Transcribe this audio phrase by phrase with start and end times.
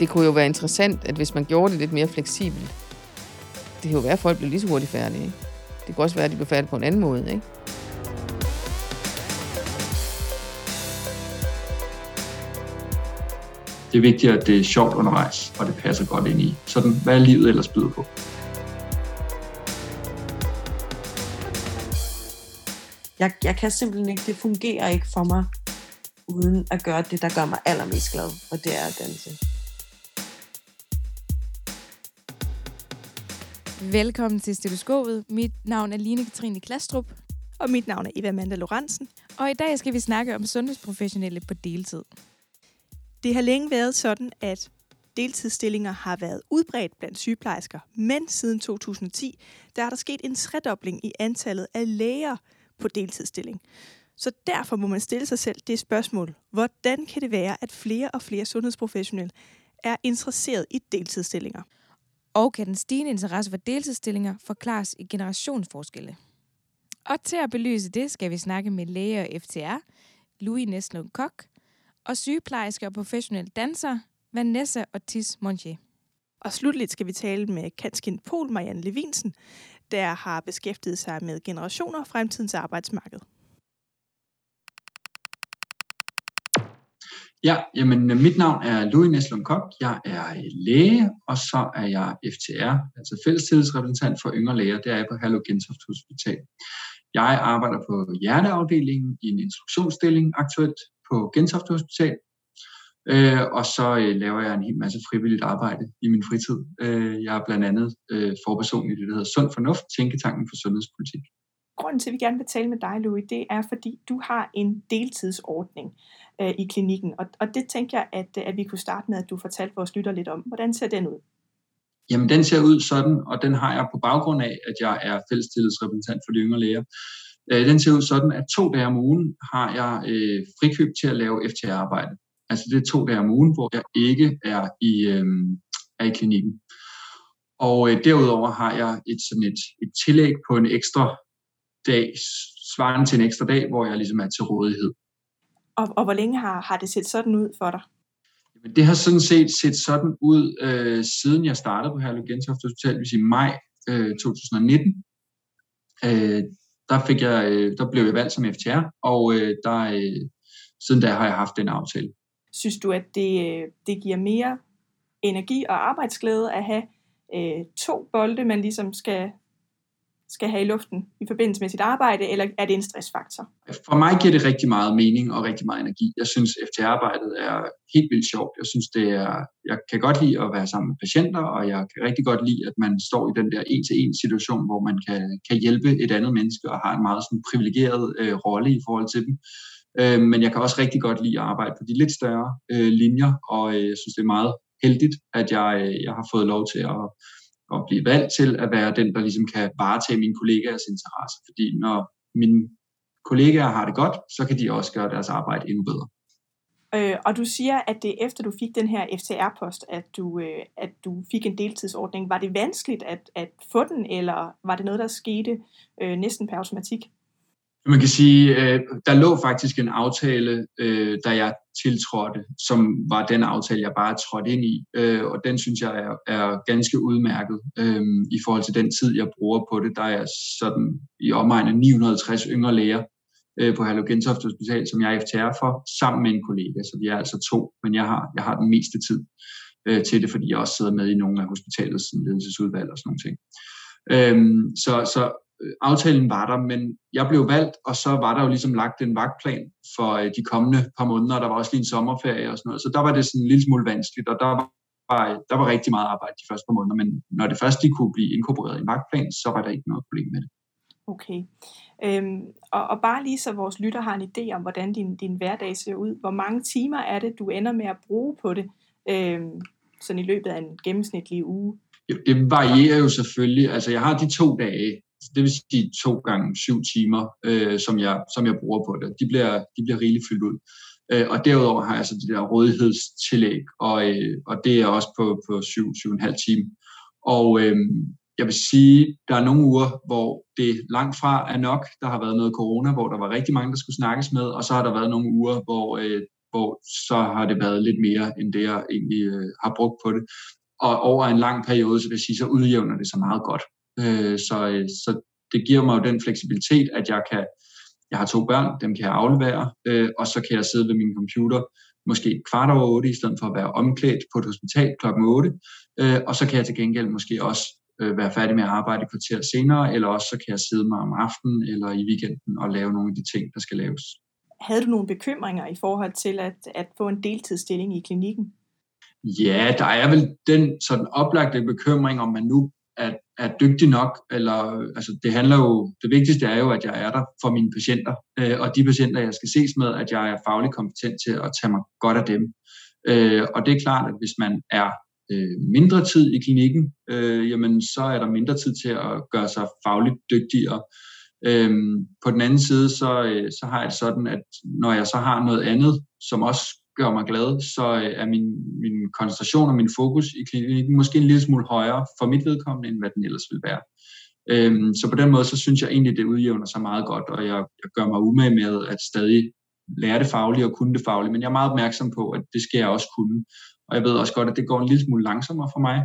[0.00, 2.74] det kunne jo være interessant, at hvis man gjorde det lidt mere fleksibelt,
[3.82, 5.22] det kan jo være, at folk bliver lige så hurtigt færdige.
[5.22, 5.34] Ikke?
[5.86, 7.20] Det kan også være, at de bliver færdige på en anden måde.
[7.20, 7.42] Ikke?
[13.92, 16.54] Det er vigtigt, at det er sjovt undervejs, og det passer godt ind i.
[16.66, 18.04] Sådan, hvad er livet ellers byder på?
[23.18, 25.44] Jeg, jeg kan simpelthen ikke, det fungerer ikke for mig,
[26.26, 29.49] uden at gøre det, der gør mig allermest glad, og det er at danse.
[33.82, 35.24] Velkommen til Stetoskopet.
[35.28, 37.06] Mit navn er Line Katrine Klastrup.
[37.58, 39.08] Og mit navn er Eva Amanda Lorentzen.
[39.38, 42.02] Og i dag skal vi snakke om sundhedsprofessionelle på deltid.
[43.22, 44.70] Det har længe været sådan, at
[45.16, 49.40] deltidsstillinger har været udbredt blandt sygeplejersker, men siden 2010,
[49.76, 52.36] der er der sket en tredobling i antallet af læger
[52.78, 53.60] på deltidsstilling.
[54.16, 58.10] Så derfor må man stille sig selv det spørgsmål, hvordan kan det være, at flere
[58.10, 59.30] og flere sundhedsprofessionelle
[59.84, 61.62] er interesseret i deltidsstillinger?
[62.34, 66.16] Og kan den stigende interesse for deltidsstillinger forklares i generationsforskelle?
[67.04, 69.76] Og til at belyse det, skal vi snakke med læge og FTR,
[70.40, 71.44] Louis Neslund Kok,
[72.04, 73.98] og sygeplejerske og professionel danser,
[74.32, 75.76] Vanessa Ortiz Montier.
[76.40, 79.34] Og slutligt skal vi tale med Kanskin Pol Marianne Levinsen,
[79.90, 83.20] der har beskæftiget sig med generationer fremtidens arbejdsmarked.
[87.44, 89.64] Ja, jamen øh, mit navn er Louis Neslund Kok.
[89.80, 94.78] Jeg er øh, læge, og så er jeg FTR, altså fællestillidsrepræsentant for yngre læger.
[94.80, 96.40] Det er jeg på Hallo Gentoft Hospital.
[97.14, 102.16] Jeg arbejder på hjerteafdelingen i en instruktionsstilling aktuelt på Gentofte Hospital.
[103.12, 106.58] Øh, og så øh, laver jeg en hel masse frivilligt arbejde i min fritid.
[106.84, 110.56] Øh, jeg er blandt andet øh, forperson i det, der hedder Sund Fornuft, Tænketanken for
[110.62, 111.24] Sundhedspolitik.
[111.80, 114.50] Grunden til, at vi gerne vil tale med dig, Louis, det er, fordi du har
[114.54, 115.88] en deltidsordning
[116.40, 117.14] øh, i klinikken.
[117.18, 119.74] Og, og det tænker jeg, at, øh, at vi kunne starte med, at du fortalte
[119.76, 120.40] vores lytter lidt om.
[120.40, 121.20] Hvordan ser den ud?
[122.10, 125.16] Jamen, den ser ud sådan, og den har jeg på baggrund af, at jeg er
[125.30, 126.84] fællestillidsrepræsentant for de yngre læger.
[127.52, 131.08] Øh, den ser ud sådan, at to dage om ugen har jeg øh, frikøb til
[131.12, 132.12] at lave FTR-arbejde.
[132.50, 135.26] Altså det er to dage om ugen, hvor jeg ikke er i, øh,
[136.00, 136.52] er i klinikken.
[137.68, 141.04] Og øh, derudover har jeg et, sådan et, et tillæg på en ekstra
[141.86, 142.04] dag,
[142.74, 144.90] svarende til en ekstra dag, hvor jeg ligesom er til rådighed.
[145.80, 147.80] Og, og hvor længe har, har det set sådan ud for dig?
[148.54, 152.66] Jamen, det har sådan set set sådan ud, øh, siden jeg startede på Herlev Gentofte
[152.66, 153.58] Hospital, hvis i maj
[153.88, 155.04] øh, 2019.
[156.04, 156.42] Øh,
[156.88, 160.20] der, fik jeg, øh, der blev jeg valgt som FTR, og øh, der, øh,
[160.86, 162.12] siden da har jeg haft den aftale.
[162.52, 164.58] Synes du, at det, øh, det giver mere
[165.22, 166.82] energi og arbejdsglæde at have
[167.34, 169.30] øh, to bolde, man ligesom skal,
[170.36, 173.44] skal have i luften i forbindelse med sit arbejde, eller er det en stressfaktor?
[173.88, 176.06] For mig giver det rigtig meget mening og rigtig meget energi.
[176.20, 177.56] Jeg synes, FTR-arbejdet er
[177.94, 178.52] helt vildt sjovt.
[178.60, 179.34] Jeg synes, det er,
[179.70, 182.62] jeg kan godt lide at være sammen med patienter, og jeg kan rigtig godt lide,
[182.68, 186.32] at man står i den der en-til-en situation, hvor man kan, kan hjælpe et andet
[186.38, 189.34] menneske og har en meget sådan privilegeret øh, rolle i forhold til dem.
[190.00, 192.90] Øh, men jeg kan også rigtig godt lide at arbejde på de lidt større øh,
[193.02, 194.52] linjer, og øh, jeg synes, det er meget
[194.84, 197.04] heldigt, at jeg, øh, jeg har fået lov til at,
[197.74, 201.36] at blive valgt til at være den, der ligesom kan varetage mine kollegaers interesse.
[201.48, 201.98] Fordi når
[202.40, 202.60] mine
[203.24, 206.06] kollegaer har det godt, så kan de også gøre deres arbejde endnu bedre.
[206.94, 210.62] Øh, og du siger, at det efter du fik den her FTR-post, at du, øh,
[210.76, 212.28] at du fik en deltidsordning.
[212.28, 215.58] Var det vanskeligt at, at få den, eller var det noget, der skete
[216.02, 217.00] øh, næsten per automatik?
[217.86, 223.26] Man kan sige, øh, der lå faktisk en aftale, øh, da jeg tiltrådte, som var
[223.26, 224.84] den aftale, jeg bare trådte ind i.
[224.96, 228.02] Øh, og den synes jeg er, er ganske udmærket øh,
[228.36, 229.92] i forhold til den tid, jeg bruger på det.
[229.96, 230.24] Der er
[230.60, 230.86] sådan
[231.20, 233.02] i omegn af 960 yngre læger
[233.60, 236.80] øh, på Hallo Gentofte Hospital, som jeg er FTR for, sammen med en kollega.
[236.88, 239.20] Så vi er altså to, men jeg har, jeg har den meste tid
[239.88, 243.08] øh, til det, fordi jeg også sidder med i nogle af hospitalets ledelsesudvalg og sådan
[243.10, 243.36] nogle ting.
[244.14, 245.22] Øhm, så, så
[245.80, 246.80] aftalen var der, men
[247.12, 249.64] jeg blev valgt, og så var der jo ligesom lagt en vagtplan
[249.96, 252.68] for øh, de kommende par måneder, og der var også lige en sommerferie og sådan
[252.68, 254.58] noget, så der var det sådan en lille smule vanskeligt, og der var,
[255.50, 257.08] der var rigtig meget arbejde de første par måneder, men
[257.38, 260.04] når det først de kunne blive inkorporeret i en vagtplan, så var der ikke noget
[260.06, 260.50] problem med det.
[261.12, 261.40] Okay.
[262.04, 262.40] Øhm,
[262.72, 265.76] og, og bare lige så vores lytter har en idé om, hvordan din, din hverdag
[265.76, 268.66] ser ud, hvor mange timer er det, du ender med at bruge på det,
[269.10, 269.60] øhm,
[270.00, 271.78] sådan i løbet af en gennemsnitlig uge?
[272.26, 273.70] Det varierer jo selvfølgelig.
[273.70, 275.02] Altså, jeg har de to dage,
[275.34, 279.08] det vil sige to gange syv timer, øh, som, jeg, som jeg bruger på det.
[279.20, 280.56] De bliver, de bliver rigeligt fyldt ud.
[281.12, 285.08] Øh, og derudover har jeg så det der rådighedstillæg, og, øh, og det er også
[285.18, 286.64] på, på syv, syv og en halv time.
[287.36, 287.76] Og øh,
[288.38, 291.82] jeg vil sige, der er nogle uger, hvor det langt fra er nok.
[292.02, 294.62] Der har været noget corona, hvor der var rigtig mange, der skulle snakkes med, og
[294.64, 296.68] så har der været nogle uger, hvor øh, hvor
[297.08, 300.22] så har det været lidt mere end det, jeg egentlig øh, har brugt på det.
[300.86, 303.62] Og over en lang periode, så vil jeg sige, så udjævner det sig meget godt.
[304.02, 304.56] Øh, så,
[305.04, 305.10] så
[305.52, 307.44] det giver mig jo den fleksibilitet, at jeg kan,
[308.10, 310.96] jeg har to børn, dem kan jeg aflevere, øh, og så kan jeg sidde ved
[311.02, 311.60] min computer
[312.06, 315.52] måske kvart over otte, i stedet for at være omklædt på et hospital klokken 8.
[316.00, 317.64] Øh, og så kan jeg til gengæld måske også
[318.00, 320.86] øh, være færdig med at arbejde et kvarter senere, eller også så kan jeg sidde
[320.92, 324.02] mig om aftenen eller i weekenden og lave nogle af de ting, der skal laves.
[324.60, 328.44] Havde du nogle bekymringer i forhold til at, at få en deltidsstilling i klinikken?
[329.24, 332.70] Ja, der er vel den sådan oplagte bekymring, om man nu
[333.04, 334.58] er, er dygtig nok, eller
[334.96, 338.14] altså det handler jo, det vigtigste er jo, at jeg er der for mine patienter,
[338.40, 341.50] øh, og de patienter, jeg skal ses med, at jeg er fagligt kompetent til at
[341.58, 342.42] tage mig godt af dem.
[343.10, 344.88] Øh, og det er klart, at hvis man er
[345.32, 346.82] øh, mindre tid i klinikken,
[347.12, 350.80] øh, jamen så er der mindre tid til at gøre sig fagligt dygtigere.
[351.46, 351.94] Øhm,
[352.24, 354.44] på den anden side, så, øh, så har jeg sådan, at
[354.82, 355.94] når jeg så har noget andet,
[356.28, 356.66] som også
[357.00, 358.46] gør mig glad, så øh, er min,
[358.84, 362.88] min koncentration og min fokus i klinikken måske en lille smule højere for mit vedkommende,
[362.88, 363.80] end hvad den ellers vil være.
[364.52, 367.40] Øhm, så på den måde, så synes jeg egentlig, det udjævner sig meget godt, og
[367.50, 369.52] jeg, jeg gør mig umage med at stadig
[370.02, 372.60] lære det faglige og kunne det faglige, men jeg er meget opmærksom på, at det
[372.62, 373.44] skal jeg også kunne.
[373.88, 375.98] Og jeg ved også godt, at det går en lille smule langsommere for mig,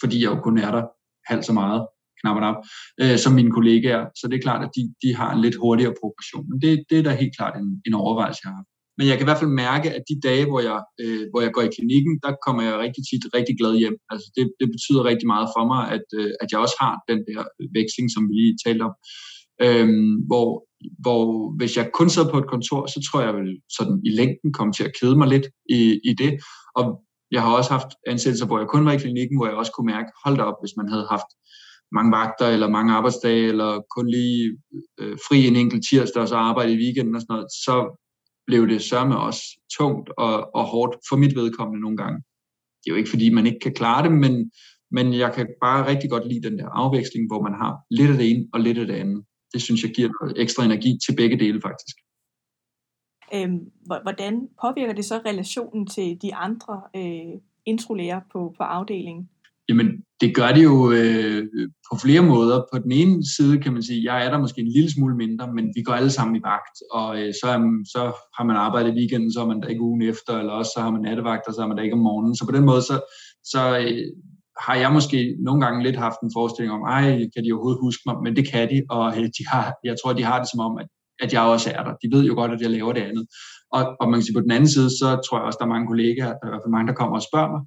[0.00, 0.84] fordi jeg jo kun er der
[1.30, 1.80] halvt så meget,
[2.20, 2.58] knap og nap,
[3.02, 4.02] øh, som mine kollegaer.
[4.18, 6.44] Så det er klart, at de, de har en lidt hurtigere progression.
[6.50, 8.64] Men det, det er da helt klart en, en overvejelse, jeg har.
[9.00, 11.52] Men jeg kan i hvert fald mærke, at de dage, hvor jeg, øh, hvor jeg
[11.52, 13.96] går i klinikken, der kommer jeg rigtig tit rigtig glad hjem.
[14.12, 17.18] Altså det, det betyder rigtig meget for mig, at, øh, at jeg også har den
[17.28, 17.42] der
[17.78, 18.94] veksling, som vi lige talte om.
[19.64, 20.48] Øhm, hvor,
[21.04, 21.22] hvor
[21.58, 24.68] hvis jeg kun sad på et kontor, så tror jeg vel sådan i længden kom
[24.72, 25.46] til at kede mig lidt
[25.78, 25.80] i,
[26.10, 26.32] i det.
[26.78, 26.84] Og
[27.34, 29.92] jeg har også haft ansættelser, hvor jeg kun var i klinikken, hvor jeg også kunne
[29.94, 31.30] mærke, hold da op, hvis man havde haft
[31.96, 34.58] mange vagter eller mange arbejdsdage, eller kun lige
[35.00, 37.74] øh, fri en enkelt tirsdag og så arbejde i weekenden og sådan noget, så
[38.46, 39.42] blev det sørme også
[39.78, 42.16] tungt og, og hårdt for mit vedkommende nogle gange.
[42.80, 44.50] Det er jo ikke fordi, man ikke kan klare det, men,
[44.90, 48.16] men jeg kan bare rigtig godt lide den der afveksling, hvor man har lidt af
[48.16, 49.24] det ene og lidt af det andet.
[49.52, 51.96] Det synes jeg giver noget ekstra energi til begge dele faktisk.
[53.34, 53.58] Øhm,
[54.02, 59.28] hvordan påvirker det så relationen til de andre øh, introlærer på, på afdelingen?
[59.70, 59.88] Jamen,
[60.20, 61.42] det gør det jo øh,
[61.88, 62.56] på flere måder.
[62.72, 65.52] På den ene side kan man sige, jeg er der måske en lille smule mindre,
[65.56, 67.58] men vi går alle sammen i vagt, og øh, så, er,
[67.94, 68.02] så
[68.36, 70.80] har man arbejdet i weekenden, så er man der ikke ugen efter, eller også så
[70.80, 72.36] har man nattevagt, og så er man der ikke om morgenen.
[72.36, 72.96] Så på den måde, så,
[73.44, 74.06] så øh,
[74.66, 78.02] har jeg måske nogle gange lidt haft en forestilling om, ej, kan de overhovedet huske
[78.06, 78.16] mig?
[78.24, 80.78] Men det kan de, og øh, de har, jeg tror, de har det som om,
[80.82, 80.88] at,
[81.24, 81.94] at jeg også er der.
[82.02, 83.24] De ved jo godt, at jeg laver det andet.
[83.76, 85.74] Og, og man kan sige, på den anden side, så tror jeg også, der er
[85.74, 87.62] mange kollegaer, der er i hvert fald mange, der kommer og spørger mig,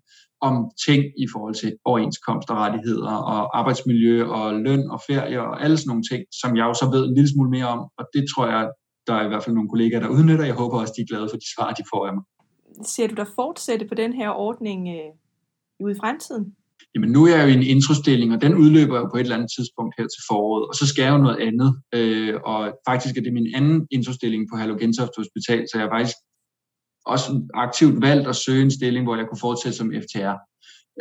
[0.49, 0.55] om
[0.87, 5.77] ting i forhold til overenskomst og rettigheder og arbejdsmiljø og løn og ferie og alle
[5.77, 8.23] sådan nogle ting, som jeg jo så ved en lille smule mere om, og det
[8.31, 8.63] tror jeg,
[9.07, 10.45] der er i hvert fald nogle kollegaer, der udnytter.
[10.45, 12.23] Jeg håber også, de er glade for de svar, de får af mig.
[12.93, 15.09] Ser du dig fortsætte på den her ordning øh,
[15.83, 16.45] ude i fremtiden?
[16.95, 19.35] Jamen nu er jeg jo i en introstilling, og den udløber jo på et eller
[19.35, 21.69] andet tidspunkt her til foråret, og så skal jeg jo noget andet.
[21.97, 22.59] Øh, og
[22.89, 26.17] faktisk er det min anden introstilling på Hallogentoft Hospital, så jeg er faktisk
[27.05, 30.35] også aktivt valgt at søge en stilling, hvor jeg kunne fortsætte som FTR.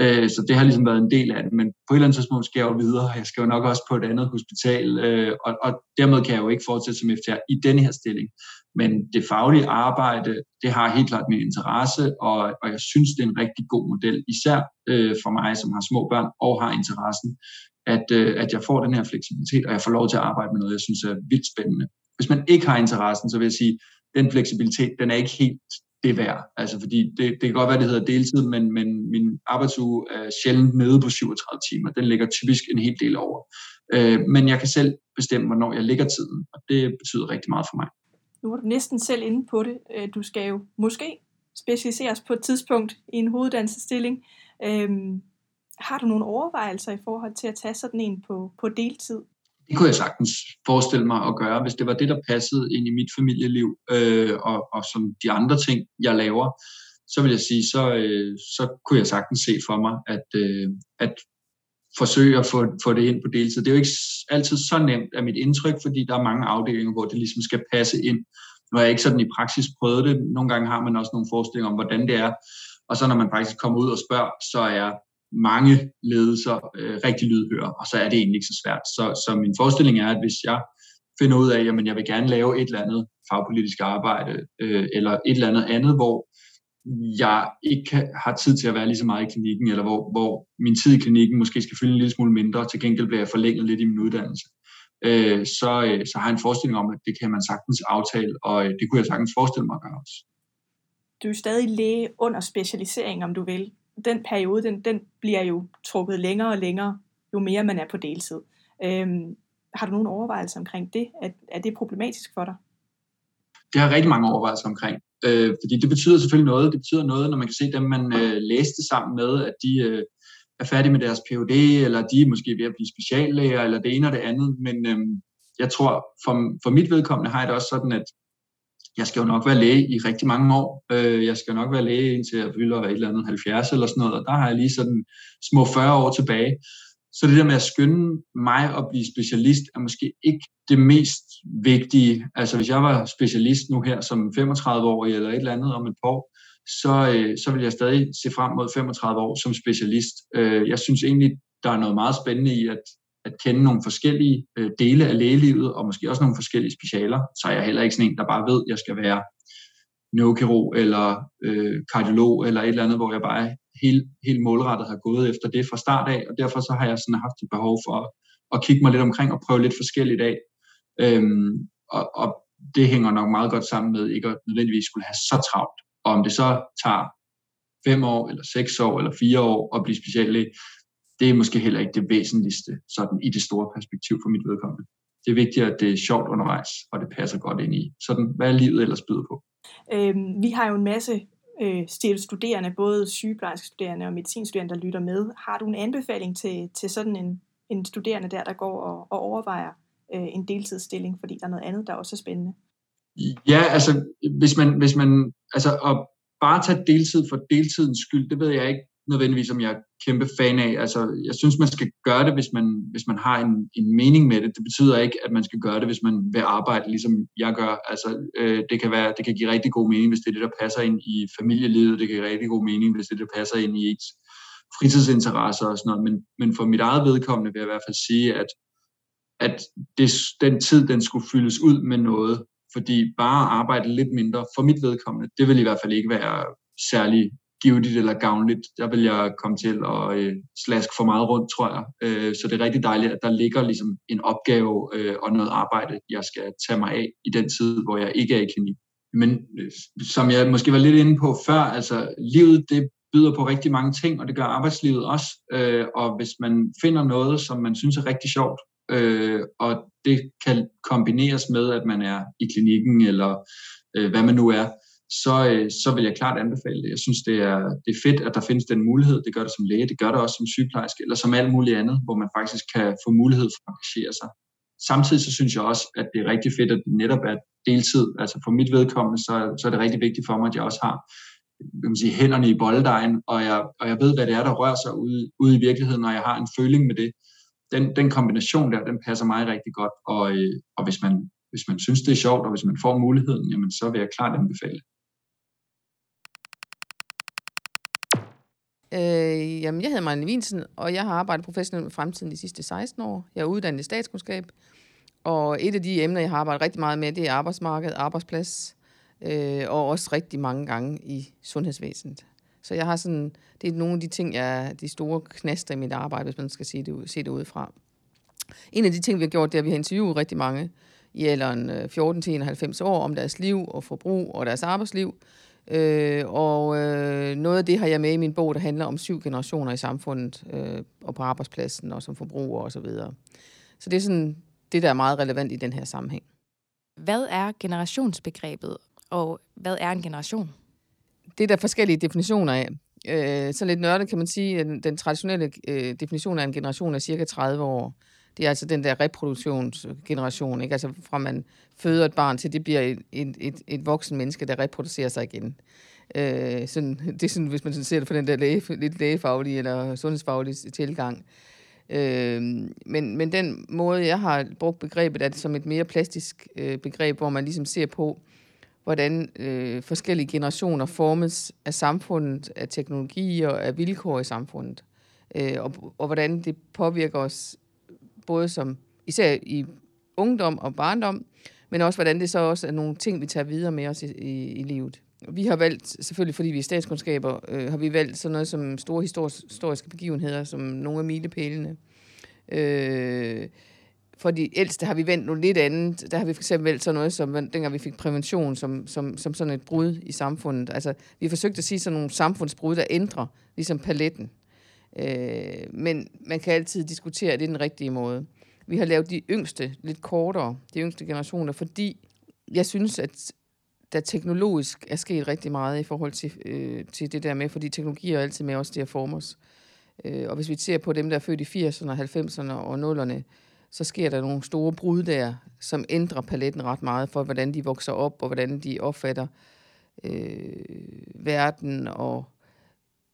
[0.01, 2.19] Øh, så det har ligesom været en del af det, men på et eller andet
[2.19, 3.09] tidspunkt skal jeg jo videre.
[3.21, 6.43] Jeg skal jo nok også på et andet hospital, øh, og, og dermed kan jeg
[6.45, 8.29] jo ikke fortsætte som FTR i denne her stilling.
[8.81, 10.33] Men det faglige arbejde,
[10.63, 13.85] det har helt klart min interesse, og, og jeg synes, det er en rigtig god
[13.93, 14.59] model, især
[14.91, 17.31] øh, for mig, som har små børn og har interessen,
[17.95, 20.51] at, øh, at jeg får den her fleksibilitet, og jeg får lov til at arbejde
[20.53, 21.87] med noget, jeg synes er vildt spændende.
[22.17, 23.75] Hvis man ikke har interessen, så vil jeg sige,
[24.17, 25.69] den fleksibilitet, den er ikke helt
[26.05, 26.45] det værd.
[26.57, 30.31] Altså fordi det, det kan godt være, det hedder deltid, men, men min arbejdsuge er
[30.43, 31.91] sjældent nede på 37 timer.
[31.91, 33.39] Den ligger typisk en hel del over.
[33.95, 37.67] Øh, men jeg kan selv bestemme, hvornår jeg lægger tiden, og det betyder rigtig meget
[37.71, 37.89] for mig.
[38.43, 39.79] Nu er du næsten selv inde på det.
[39.97, 41.19] Øh, du skal jo måske
[41.57, 44.25] specialiseres på et tidspunkt i en hoveduddannelsesstilling.
[44.65, 45.23] Øhm,
[45.79, 49.21] har du nogle overvejelser i forhold til at tage sådan en på, på deltid?
[49.69, 50.31] Det kunne jeg sagtens
[50.67, 54.35] forestille mig at gøre, hvis det var det, der passede ind i mit familieliv, øh,
[54.51, 56.47] og, og som de andre ting, jeg laver,
[57.13, 60.69] så vil jeg sige, så, øh, så kunne jeg sagtens se for mig, at, øh,
[60.99, 61.15] at
[61.99, 63.63] forsøge at få, få det ind på deltid.
[63.63, 63.97] Det er jo ikke
[64.31, 67.63] altid så nemt af mit indtryk, fordi der er mange afdelinger, hvor det ligesom skal
[67.73, 68.19] passe ind.
[68.69, 70.17] Nu har jeg ikke sådan i praksis prøvet det.
[70.37, 72.33] Nogle gange har man også nogle forestillinger om, hvordan det er.
[72.89, 74.89] Og så når man faktisk kommer ud og spørger, så er
[75.33, 75.75] mange
[76.13, 78.85] ledelser øh, rigtig lydhøre, og så er det egentlig ikke så svært.
[78.97, 80.59] Så, så min forestilling er, at hvis jeg
[81.21, 85.13] finder ud af, at jeg vil gerne lave et eller andet fagpolitisk arbejde, øh, eller
[85.29, 86.15] et eller andet andet, hvor
[87.25, 90.31] jeg ikke har tid til at være lige så meget i klinikken, eller hvor, hvor
[90.65, 93.35] min tid i klinikken måske skal fylde en lille smule mindre, til gengæld bliver jeg
[93.35, 94.47] forlænget lidt i min uddannelse,
[95.09, 98.35] øh, så, øh, så har jeg en forestilling om, at det kan man sagtens aftale,
[98.51, 100.17] og øh, det kunne jeg sagtens forestille mig at gøre også.
[101.23, 103.65] du er stadig læge under specialisering, om du vil.
[104.05, 106.99] Den periode, den, den bliver jo trukket længere og længere,
[107.35, 108.41] jo mere man er på deltid.
[108.85, 109.37] Øhm,
[109.75, 111.09] har du nogen overvejelser omkring det?
[111.23, 112.55] Er, er det problematisk for dig?
[113.73, 114.97] Det har rigtig mange overvejelser omkring.
[115.27, 116.73] Øh, fordi det betyder selvfølgelig noget.
[116.73, 119.73] Det betyder noget, når man kan se dem, man øh, læste sammen med, at de
[119.89, 120.03] øh,
[120.61, 121.53] er færdige med deres Ph.D.,
[121.85, 124.57] eller de er måske ved at blive speciallæger, eller det ene og det andet.
[124.67, 124.99] Men øh,
[125.59, 125.93] jeg tror,
[126.25, 126.33] for,
[126.63, 128.05] for mit vedkommende har jeg det også sådan, at
[128.97, 130.85] jeg skal jo nok være læge i rigtig mange år.
[130.93, 134.01] Øh, jeg skal nok være læge indtil jeg fylder et eller andet 70 eller sådan
[134.01, 135.05] noget, og der har jeg lige sådan
[135.51, 136.53] små 40 år tilbage.
[137.17, 141.27] Så det der med at skynde mig at blive specialist er måske ikke det mest
[141.65, 142.15] vigtige.
[142.35, 145.97] Altså hvis jeg var specialist nu her som 35-årig eller et eller andet om et
[146.03, 146.23] par år,
[146.81, 150.17] så, øh, så vil jeg stadig se frem mod 35 år som specialist.
[150.37, 151.31] Øh, jeg synes egentlig,
[151.63, 152.85] der er noget meget spændende i at,
[153.25, 157.21] at kende nogle forskellige øh, dele af lægelivet, og måske også nogle forskellige specialer.
[157.41, 159.19] Så er jeg heller ikke sådan en, der bare ved, at jeg skal være
[160.17, 161.07] neurokirurg eller
[161.47, 165.49] øh, kardiolog eller et eller andet, hvor jeg bare helt, helt målrettet har gået efter
[165.55, 168.07] det fra start af, og derfor så har jeg sådan haft et behov for at,
[168.55, 170.37] at kigge mig lidt omkring og prøve lidt forskelligt af.
[171.05, 171.53] Øhm,
[171.97, 172.29] og, og
[172.77, 175.79] det hænger nok meget godt sammen med ikke at nødvendigvis skulle have så travlt.
[176.05, 176.49] Og om det så
[176.85, 177.05] tager
[177.89, 180.51] fem år, eller seks år, eller fire år at blive speciallæge,
[181.23, 184.85] det er måske heller ikke det væsentligste sådan i det store perspektiv for mit vedkommende.
[185.25, 187.93] Det er vigtigt, at det er sjovt undervejs, og det passer godt ind i.
[188.07, 189.43] Sådan, hvad er livet ellers byder på?
[189.93, 191.15] Øhm, vi har jo en masse
[191.63, 191.83] øh,
[192.19, 195.31] studerende, både sygeplejerske studerende og medicinstuderende, der lytter med.
[195.47, 199.19] Har du en anbefaling til, til sådan en, en studerende der, der går og, og
[199.19, 199.71] overvejer
[200.15, 202.53] øh, en deltidsstilling, fordi der er noget andet, der også er spændende?
[203.49, 204.05] Ja, altså
[204.39, 206.07] hvis man, hvis man altså at
[206.41, 210.27] bare tage deltid for deltidens skyld, det ved jeg ikke nødvendigvis, som jeg er kæmpe
[210.39, 210.81] fan af.
[210.81, 214.27] Altså, jeg synes, man skal gøre det, hvis man, hvis man har en, en mening
[214.27, 214.51] med det.
[214.57, 217.73] Det betyder ikke, at man skal gøre det, hvis man vil arbejde, ligesom jeg gør.
[217.91, 220.47] Altså, øh, det, kan være, det kan give rigtig god mening, hvis det er det,
[220.49, 221.99] der passer ind i familielivet.
[221.99, 224.07] Det kan give rigtig god mening, hvis det er det, der passer ind i ens
[224.79, 226.05] fritidsinteresser og sådan noget.
[226.07, 228.51] Men, men for mit eget vedkommende vil jeg i hvert fald sige, at,
[229.41, 229.57] at
[229.99, 232.37] det, den tid, den skulle fyldes ud med noget.
[232.75, 236.09] Fordi bare at arbejde lidt mindre, for mit vedkommende, det vil i hvert fald ikke
[236.09, 236.45] være
[236.91, 237.31] særlig
[237.63, 238.65] givetigt eller gavnligt.
[238.79, 240.33] Der vil jeg komme til at øh,
[240.67, 241.85] slaske for meget rundt, tror jeg.
[242.05, 245.51] Øh, så det er rigtig dejligt, at der ligger ligesom en opgave øh, og noget
[245.63, 248.77] arbejde, jeg skal tage mig af i den tid, hvor jeg ikke er i klinik.
[249.21, 249.71] Men øh,
[250.15, 253.93] som jeg måske var lidt inde på før, altså livet det byder på rigtig mange
[254.03, 255.29] ting, og det gør arbejdslivet også.
[255.53, 259.73] Øh, og hvis man finder noget, som man synes er rigtig sjovt, øh, og
[260.05, 263.31] det kan kombineres med, at man er i klinikken, eller
[263.97, 264.67] øh, hvad man nu er,
[265.23, 266.91] så, øh, så vil jeg klart anbefale det.
[266.95, 269.19] Jeg synes, det er, det er fedt, at der findes den mulighed.
[269.27, 271.77] Det gør det som læge, det gør det også som sygeplejerske, eller som alt muligt
[271.83, 274.29] andet, hvor man faktisk kan få mulighed for at engagere sig.
[274.91, 277.37] Samtidig så synes jeg også, at det er rigtig fedt, at det netop er
[277.71, 278.07] deltid.
[278.23, 280.81] Altså for mit vedkommende, så, så er det rigtig vigtigt for mig, at jeg også
[280.87, 280.97] har
[281.83, 284.55] kan man sige, hænderne i bolddejen, og jeg, og jeg ved, hvad det er, der
[284.61, 287.11] rører sig ude, ude i virkeligheden, og jeg har en føling med det.
[287.75, 291.15] Den, den kombination der, den passer mig rigtig godt, og, øh, og hvis, man,
[291.53, 294.15] hvis man synes, det er sjovt, og hvis man får muligheden, jamen, så vil jeg
[294.17, 294.92] klart anbefale det.
[298.93, 302.63] Øh, jamen, jeg hedder Marianne Winsen, og jeg har arbejdet professionelt med fremtiden de sidste
[302.63, 303.27] 16 år.
[303.35, 304.47] Jeg er uddannet i statskundskab,
[305.25, 308.77] og et af de emner, jeg har arbejdet rigtig meget med, det er arbejdsmarked, arbejdsplads,
[309.21, 312.27] øh, og også rigtig mange gange i sundhedsvæsenet.
[312.63, 313.33] Så jeg har sådan,
[313.63, 316.49] det er nogle af de ting, jeg, de store knaster i mit arbejde, hvis man
[316.49, 317.73] skal se det, se det udefra.
[318.73, 320.71] En af de ting, vi har gjort, det er, at vi har interviewet rigtig mange
[321.15, 325.15] i alderen øh, 14-91 år om deres liv og forbrug og deres arbejdsliv.
[325.69, 328.99] Øh, og øh, noget af det har jeg med i min bog, der handler om
[328.99, 332.71] syv generationer i samfundet øh, og på arbejdspladsen og som forbruger osv.
[332.71, 333.15] Så, videre.
[333.79, 334.37] så det er sådan
[334.73, 336.23] det, der er meget relevant i den her sammenhæng.
[336.97, 338.77] Hvad er generationsbegrebet,
[339.11, 340.51] og hvad er en generation?
[341.39, 342.69] Det er der forskellige definitioner af.
[343.09, 346.95] Øh, så lidt nørdet kan man sige, at den, traditionelle øh, definition af en generation
[346.95, 347.95] er cirka 30 år.
[348.37, 350.73] Det er altså den der reproduktionsgeneration, ikke?
[350.73, 351.45] Altså fra man
[351.77, 355.25] føder et barn til det bliver et, et, et, et voksen menneske, der reproducerer sig
[355.25, 355.57] igen.
[356.15, 358.99] Øh, sådan, det er sådan, hvis man sådan ser det fra den der læge, lidt
[358.99, 361.25] lægefaglige eller sundhedsfaglige tilgang.
[361.89, 362.43] Øh,
[362.87, 366.79] men, men den måde, jeg har brugt begrebet, er det som et mere plastisk øh,
[366.79, 368.21] begreb, hvor man ligesom ser på,
[368.85, 374.85] hvordan øh, forskellige generationer formes af samfundet, af teknologi og af vilkår i samfundet.
[375.35, 377.57] Øh, og, og hvordan det påvirker os
[378.27, 378.77] både som
[379.07, 379.65] især i
[380.17, 381.25] ungdom og barndom,
[381.71, 384.07] men også hvordan det så også er nogle ting, vi tager videre med os i,
[384.07, 385.01] i, i livet.
[385.29, 388.79] Vi har valgt, selvfølgelig fordi vi er statskundskaber, øh, har vi valgt sådan noget som
[388.79, 391.77] store historiske begivenheder, som nogle af milepælene.
[392.53, 393.49] Øh,
[394.19, 396.11] for de ældste har vi vendt noget lidt andet.
[396.11, 399.19] Der har vi for eksempel valgt sådan noget, som dengang vi fik prævention, som, som,
[399.19, 400.71] som sådan et brud i samfundet.
[400.75, 403.27] Altså, vi har forsøgt at sige sådan nogle samfundsbrud, der ændrer
[403.57, 404.31] ligesom paletten.
[404.99, 408.27] Øh, men man kan altid diskutere, at det er den rigtige måde.
[408.67, 412.09] Vi har lavet de yngste lidt kortere, de yngste generationer, fordi
[412.51, 413.33] jeg synes, at
[413.93, 417.69] der teknologisk er sket rigtig meget i forhold til, øh, til det der med, fordi
[417.69, 419.39] teknologi er altid med os til at forme os.
[420.05, 423.23] Øh, og hvis vi ser på dem, der er født i 80'erne, 90'erne og 0'erne,
[423.71, 427.65] så sker der nogle store brud der, som ændrer paletten ret meget for, hvordan de
[427.65, 429.27] vokser op, og hvordan de opfatter
[430.05, 430.53] øh,
[431.15, 432.25] verden, og,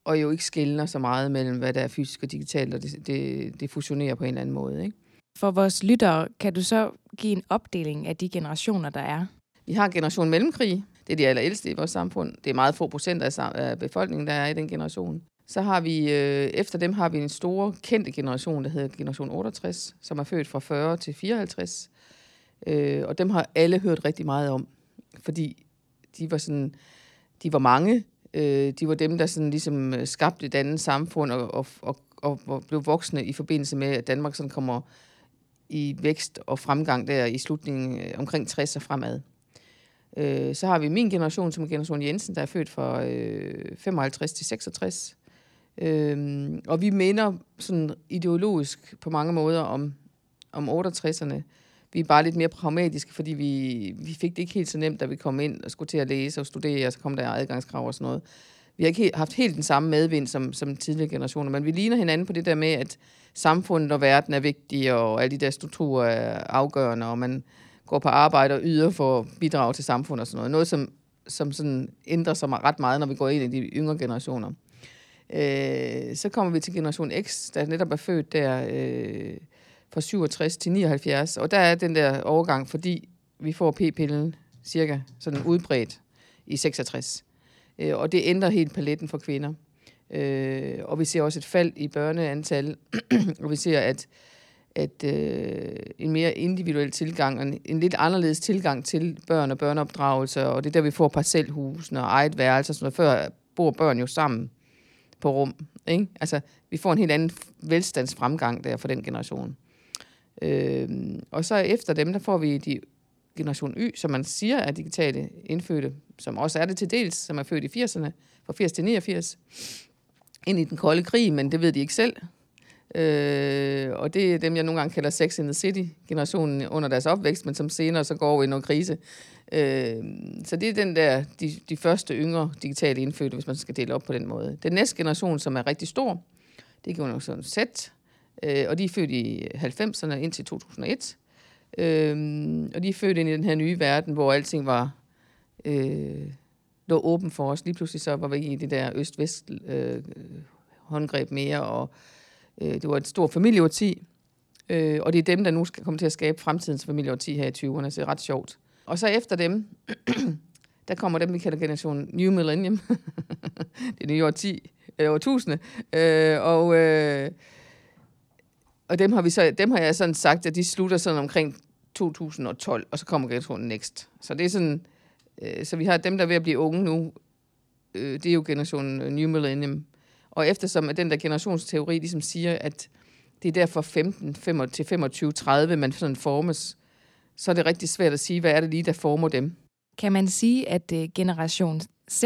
[0.09, 3.07] og jo ikke skiller så meget mellem, hvad der er fysisk og digitalt, og det,
[3.07, 4.85] det, det fusionerer på en eller anden måde.
[4.85, 4.97] Ikke?
[5.39, 9.27] For vores lyttere, kan du så give en opdeling af de generationer, der er?
[9.67, 10.85] Vi har generation mellemkrig.
[11.07, 12.35] Det er de allerældste i vores samfund.
[12.45, 15.23] Det er meget få procent af befolkningen, der er i den generation.
[15.47, 19.31] Så har vi, øh, efter dem har vi en stor kendte generation, der hedder generation
[19.31, 21.91] 68, som er født fra 40 til 54.
[22.67, 24.69] Øh, og dem har alle hørt rigtig meget om,
[25.25, 25.67] fordi
[26.19, 26.75] de var sådan,
[27.43, 28.05] de var mange.
[28.35, 31.97] Øh, de var dem, der sådan ligesom øh, skabte et andet samfund og, og, og,
[32.17, 34.81] og, og blev voksne i forbindelse med, at Danmark sådan kommer
[35.69, 39.21] i vækst og fremgang der i slutningen øh, omkring 60 og fremad.
[40.17, 43.77] Øh, så har vi min generation, som er generation Jensen, der er født fra øh,
[43.77, 45.17] 55 til 66.
[45.79, 49.95] Øhm, og vi minder sådan ideologisk på mange måder om,
[50.53, 51.43] om 68'erne.
[51.93, 55.01] Vi er bare lidt mere pragmatiske, fordi vi, vi fik det ikke helt så nemt,
[55.01, 57.31] da vi kom ind og skulle til at læse og studere, og så kom der
[57.31, 58.23] adgangskrav og sådan noget.
[58.77, 61.71] Vi har ikke helt, haft helt den samme medvind som, som tidligere generationer, men vi
[61.71, 62.99] ligner hinanden på det der med, at
[63.35, 67.45] samfundet og verden er vigtige, og alle de der strukturer er afgørende, og man
[67.87, 70.51] går på arbejde og yder for at bidrage til samfundet og sådan noget.
[70.51, 70.93] Noget, som,
[71.27, 74.53] som sådan ændrer sig ret meget, når vi går ind i de yngre generationer.
[75.33, 79.37] Øh, så kommer vi til generation X, der netop er født der øh,
[79.93, 85.01] fra 67 til 79, og der er den der overgang, fordi vi får p-pillen cirka
[85.19, 86.01] sådan udbredt
[86.47, 87.25] i 66.
[87.79, 89.53] Øh, og det ændrer helt paletten for kvinder.
[90.11, 92.77] Øh, og vi ser også et fald i børneantal,
[93.43, 94.09] og vi ser, at
[94.75, 100.47] at øh, en mere individuel tilgang, en, en lidt anderledes tilgang til børn og børneopdragelse,
[100.47, 102.95] og det er der, vi får parcelhusene og eget værelse, sådan noget.
[102.95, 104.51] Før bor børn jo sammen
[105.21, 105.55] på rum.
[105.87, 106.07] Ikke?
[106.21, 107.31] Altså, vi får en helt anden
[107.63, 109.57] velstandsfremgang der for den generation.
[110.43, 110.89] Øh,
[111.31, 112.81] og så efter dem, der får vi de
[113.37, 117.39] generation Y, som man siger er digitale indfødte, som også er det til dels, som
[117.39, 118.11] er født i 80'erne,
[118.47, 119.39] fra 80 til 89,
[120.47, 122.17] ind i den kolde krig, men det ved de ikke selv.
[122.95, 127.07] Øh, og det er dem, jeg nogle gange kalder Sex in the City-generationen under deres
[127.07, 128.99] opvækst, men som senere så går over i noget krise.
[129.53, 129.97] Øh,
[130.45, 133.95] så det er den der, de, de første yngre digitale indfødte, hvis man skal dele
[133.95, 134.59] op på den måde.
[134.63, 136.23] Den næste generation, som er rigtig stor,
[136.85, 137.57] det er generation Z,
[138.43, 141.17] øh, og de er født i 90'erne indtil 2001.
[141.79, 144.95] Øh, og de er født ind i den her nye verden, hvor alting var
[145.65, 146.33] øh,
[146.87, 147.65] lå åben for os.
[147.65, 150.03] Lige pludselig så var vi i det der øst-vest øh,
[150.83, 151.91] håndgreb mere, og
[152.61, 154.07] øh, det var et stort familieårti.
[154.69, 157.47] Øh, og det er dem, der nu skal komme til at skabe fremtidens familieårti her
[157.47, 158.59] i 20'erne, så det er ret sjovt.
[158.87, 159.67] Og så efter dem,
[160.89, 162.81] der kommer dem, vi kalder generation New Millennium.
[164.01, 165.59] det nye årti, eller årtusinde.
[165.93, 167.31] Øh, og, øh,
[168.89, 171.57] og dem har, vi så, dem har jeg sådan sagt, at de slutter sådan omkring
[171.95, 174.09] 2012, og så kommer generationen Next.
[174.21, 174.87] Så det er sådan,
[175.43, 177.13] øh, så vi har dem, der er ved at blive unge nu,
[177.95, 179.85] øh, det er jo generationen øh, New Millennium.
[180.31, 182.89] Og eftersom at den der generationsteori ligesom siger, at
[183.43, 184.35] det er derfor 15
[184.69, 186.77] til 25, 30, man sådan formes,
[187.37, 189.57] så er det rigtig svært at sige, hvad er det lige, der former dem.
[189.99, 192.25] Kan man sige, at øh, generation Z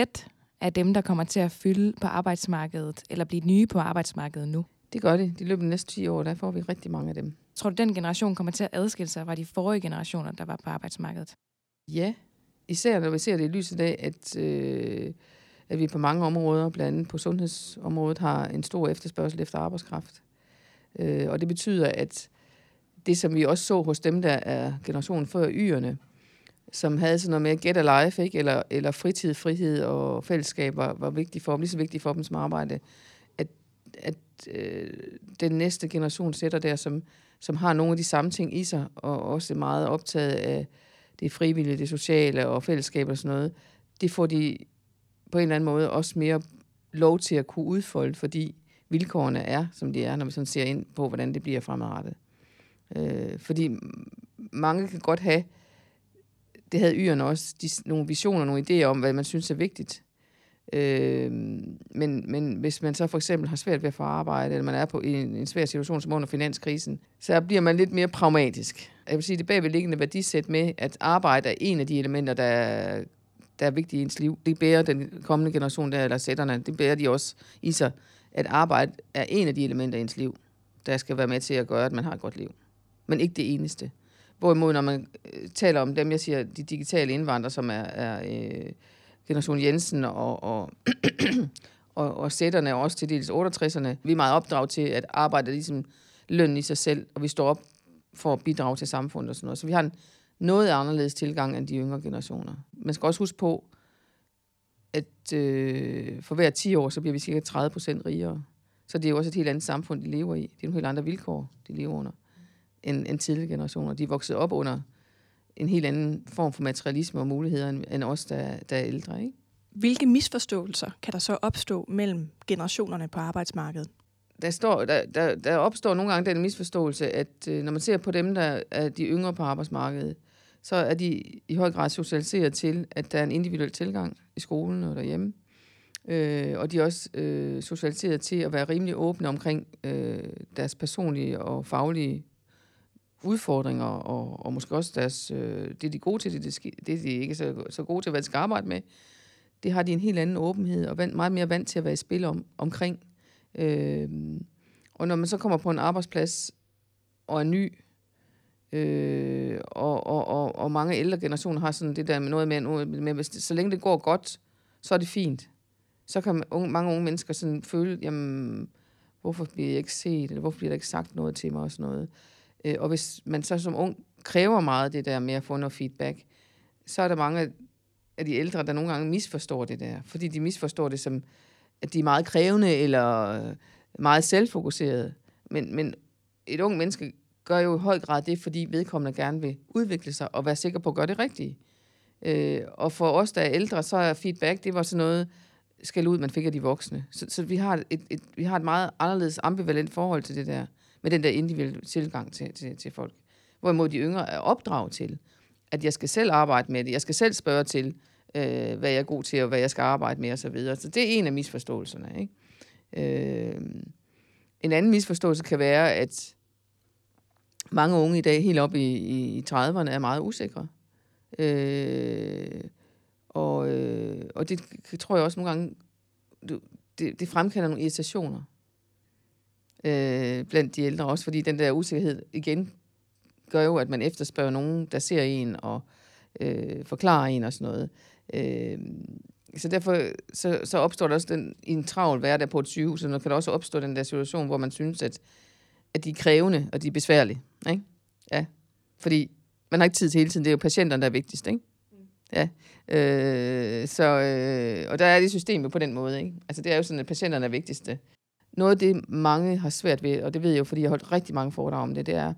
[0.61, 4.65] er dem, der kommer til at fylde på arbejdsmarkedet, eller blive nye på arbejdsmarkedet nu?
[4.93, 5.39] Det gør det.
[5.39, 7.33] De løber de næste 10 år, der får vi rigtig mange af dem.
[7.55, 10.59] Tror du, den generation kommer til at adskille sig fra de forrige generationer, der var
[10.65, 11.35] på arbejdsmarkedet?
[11.89, 12.15] Ja,
[12.69, 15.13] især når vi ser det i lyset af, at, øh,
[15.69, 20.23] at vi på mange områder, blandt andet på sundhedsområdet, har en stor efterspørgsel efter arbejdskraft.
[20.99, 22.29] Øh, og det betyder, at
[23.07, 25.99] det, som vi også så hos dem, der er generationen før yerne,
[26.73, 28.39] som havde sådan noget med get a life, ikke?
[28.39, 32.13] Eller, eller fritid, frihed og fællesskab var, var vigtigt for dem, lige så vigtigt for
[32.13, 32.81] dem som arbejde, at,
[33.99, 34.15] at
[34.51, 34.91] øh,
[35.41, 37.03] den næste generation sætter der, som,
[37.41, 40.67] som har nogle af de samme ting i sig, og også er meget optaget af
[41.21, 43.53] det frivillige, det sociale og fællesskab og sådan noget,
[44.01, 44.59] det får de
[45.33, 46.43] på en eller anden måde også mere
[46.93, 48.55] lov til at kunne udfolde, fordi
[48.89, 52.15] vilkårene er, som de er, når vi sådan ser ind på, hvordan det bliver fremadrettet.
[52.97, 53.71] Øh, fordi
[54.53, 55.45] mange kan godt have,
[56.73, 60.03] det havde yerne også, de, nogle visioner, nogle idéer om, hvad man synes er vigtigt.
[60.73, 61.33] Øh,
[61.91, 64.75] men, men hvis man så for eksempel har svært ved at få arbejde, eller man
[64.75, 68.09] er på i en, en svær situation som under finanskrisen, så bliver man lidt mere
[68.09, 68.91] pragmatisk.
[69.09, 72.43] Jeg vil sige, det bagvedliggende værdisæt med, at arbejde er en af de elementer, der
[72.43, 73.05] er,
[73.59, 74.39] der er vigtige i ens liv.
[74.47, 77.91] Det bærer den kommende generation, der, eller sætterne, det bærer de også i sig,
[78.33, 80.37] at arbejde er en af de elementer i ens liv,
[80.87, 82.55] der skal være med til at gøre, at man har et godt liv.
[83.07, 83.91] Men ikke det eneste.
[84.39, 88.23] Hvorimod, når man øh, taler om dem, jeg siger, de digitale indvandrere, som er, er
[88.25, 88.73] øh,
[89.29, 90.71] generation Jensen og, og,
[91.95, 95.51] og, og sætterne, og også til dels 68'erne, vi er meget opdraget til, at arbejde
[95.51, 95.85] er ligesom
[96.29, 97.63] løn i sig selv, og vi står op
[98.15, 99.59] for at bidrage til samfundet og sådan noget.
[99.59, 99.93] Så vi har en
[100.39, 102.55] noget anderledes tilgang end de yngre generationer.
[102.73, 103.65] Man skal også huske på,
[104.93, 108.43] at øh, for hver 10 år, så bliver vi cirka 30 procent rigere.
[108.87, 110.41] Så det er jo også et helt andet samfund, de lever i.
[110.41, 112.11] Det er nogle helt andre vilkår, de lever under,
[112.83, 113.95] end, end tidligere generationer.
[113.95, 114.81] De er vokset op under
[115.57, 119.21] en helt anden form for materialisme og muligheder, end, end os, der, der er ældre.
[119.21, 119.33] Ikke?
[119.71, 123.89] Hvilke misforståelser kan der så opstå mellem generationerne på arbejdsmarkedet?
[124.43, 127.97] Der, står, der, der, der opstår nogle gange den misforståelse, at øh, når man ser
[127.97, 130.17] på dem, der er de yngre på arbejdsmarkedet,
[130.63, 134.41] så er de i høj grad socialiseret til, at der er en individuel tilgang i
[134.41, 135.33] skolen og derhjemme.
[136.09, 140.25] Øh, og de er også øh, socialiseret til at være rimelig åbne omkring øh,
[140.57, 142.27] deres personlige og faglige
[143.25, 147.03] udfordringer, og, og måske også deres, øh, det, de er gode til, det, det, det
[147.03, 148.81] de ikke er så, så gode til, hvad de skal arbejde med.
[149.63, 151.93] Det har de en helt anden åbenhed, og vand, meget mere vant til at være
[151.93, 152.99] i spil om, omkring.
[153.55, 154.09] Øh,
[154.95, 156.51] og når man så kommer på en arbejdsplads,
[157.27, 157.79] og er ny,
[158.73, 162.61] øh, og, og, og, og mange ældre generationer har sådan det der med noget med,
[162.61, 164.41] noget med hvis det, så længe det går godt,
[164.81, 165.51] så er det fint.
[166.07, 168.69] Så kan unge, mange unge mennesker sådan føle, jamen,
[169.21, 171.71] hvorfor bliver jeg ikke set, eller hvorfor bliver der ikke sagt noget til mig og
[171.71, 172.03] sådan noget.
[172.03, 172.09] Øh,
[172.65, 175.73] Øh, og hvis man så som ung kræver meget det der med at få noget
[175.73, 176.23] feedback,
[176.87, 177.53] så er der mange
[178.19, 180.01] af de ældre, der nogle gange misforstår det der.
[180.05, 181.23] Fordi de misforstår det som,
[181.83, 183.55] at de er meget krævende eller
[183.99, 185.15] meget selvfokuserede.
[185.51, 185.95] Men, men
[186.47, 187.13] et ung menneske
[187.45, 190.79] gør jo i høj grad det, fordi vedkommende gerne vil udvikle sig og være sikker
[190.79, 191.59] på at gøre det rigtige.
[192.23, 195.29] Øh, og for os, der er ældre, så er feedback, det var sådan noget,
[195.83, 197.07] skal ud, man fik af de voksne.
[197.11, 200.47] Så, så vi, har et, et, vi har et meget anderledes ambivalent forhold til det
[200.47, 200.67] der
[201.03, 203.13] med den der individuelle tilgang til, til, til folk.
[203.61, 205.19] Hvorimod de yngre er opdraget til,
[205.73, 207.95] at jeg skal selv arbejde med det, jeg skal selv spørge til,
[208.35, 210.37] øh, hvad jeg er god til, og hvad jeg skal arbejde med, osv.
[210.37, 210.77] Så, videre.
[210.77, 212.13] så det er en af misforståelserne.
[212.21, 213.53] Ikke?
[213.53, 213.61] Øh,
[214.61, 216.35] en anden misforståelse kan være, at
[217.71, 220.67] mange unge i dag, helt op i, i, i 30'erne, er meget usikre.
[221.39, 222.65] Øh,
[223.29, 224.61] og, øh, og det
[224.99, 225.75] tror jeg også nogle gange,
[226.99, 228.43] det, det fremkalder nogle irritationer
[229.85, 232.73] øh, blandt de ældre også, fordi den der usikkerhed igen
[233.51, 235.81] gør jo, at man efterspørger nogen, der ser en og
[236.41, 237.91] øh, forklarer en og sådan noget.
[238.35, 238.79] Øh,
[239.57, 239.99] så derfor
[240.33, 243.19] så, så opstår der også den, i en travl hverdag på et sygehus, og der
[243.19, 245.19] kan der også opstå den der situation, hvor man synes, at,
[245.95, 247.41] at de er krævende, og de er besværlige.
[247.71, 247.83] Ikke?
[248.33, 248.45] Ja.
[248.99, 249.31] Fordi
[249.71, 250.45] man har ikke tid til hele tiden.
[250.45, 251.47] Det er jo patienterne, der er vigtigst.
[251.47, 251.61] Ikke?
[252.33, 252.49] Ja.
[252.89, 256.19] Øh, så, øh, og der er det system på den måde.
[256.19, 256.35] Ikke?
[256.49, 257.99] Altså, det er jo sådan, at patienterne er vigtigste
[258.53, 260.91] noget af det, mange har svært ved, og det ved jeg jo, fordi jeg har
[260.91, 262.35] holdt rigtig mange foredrag om det, det er,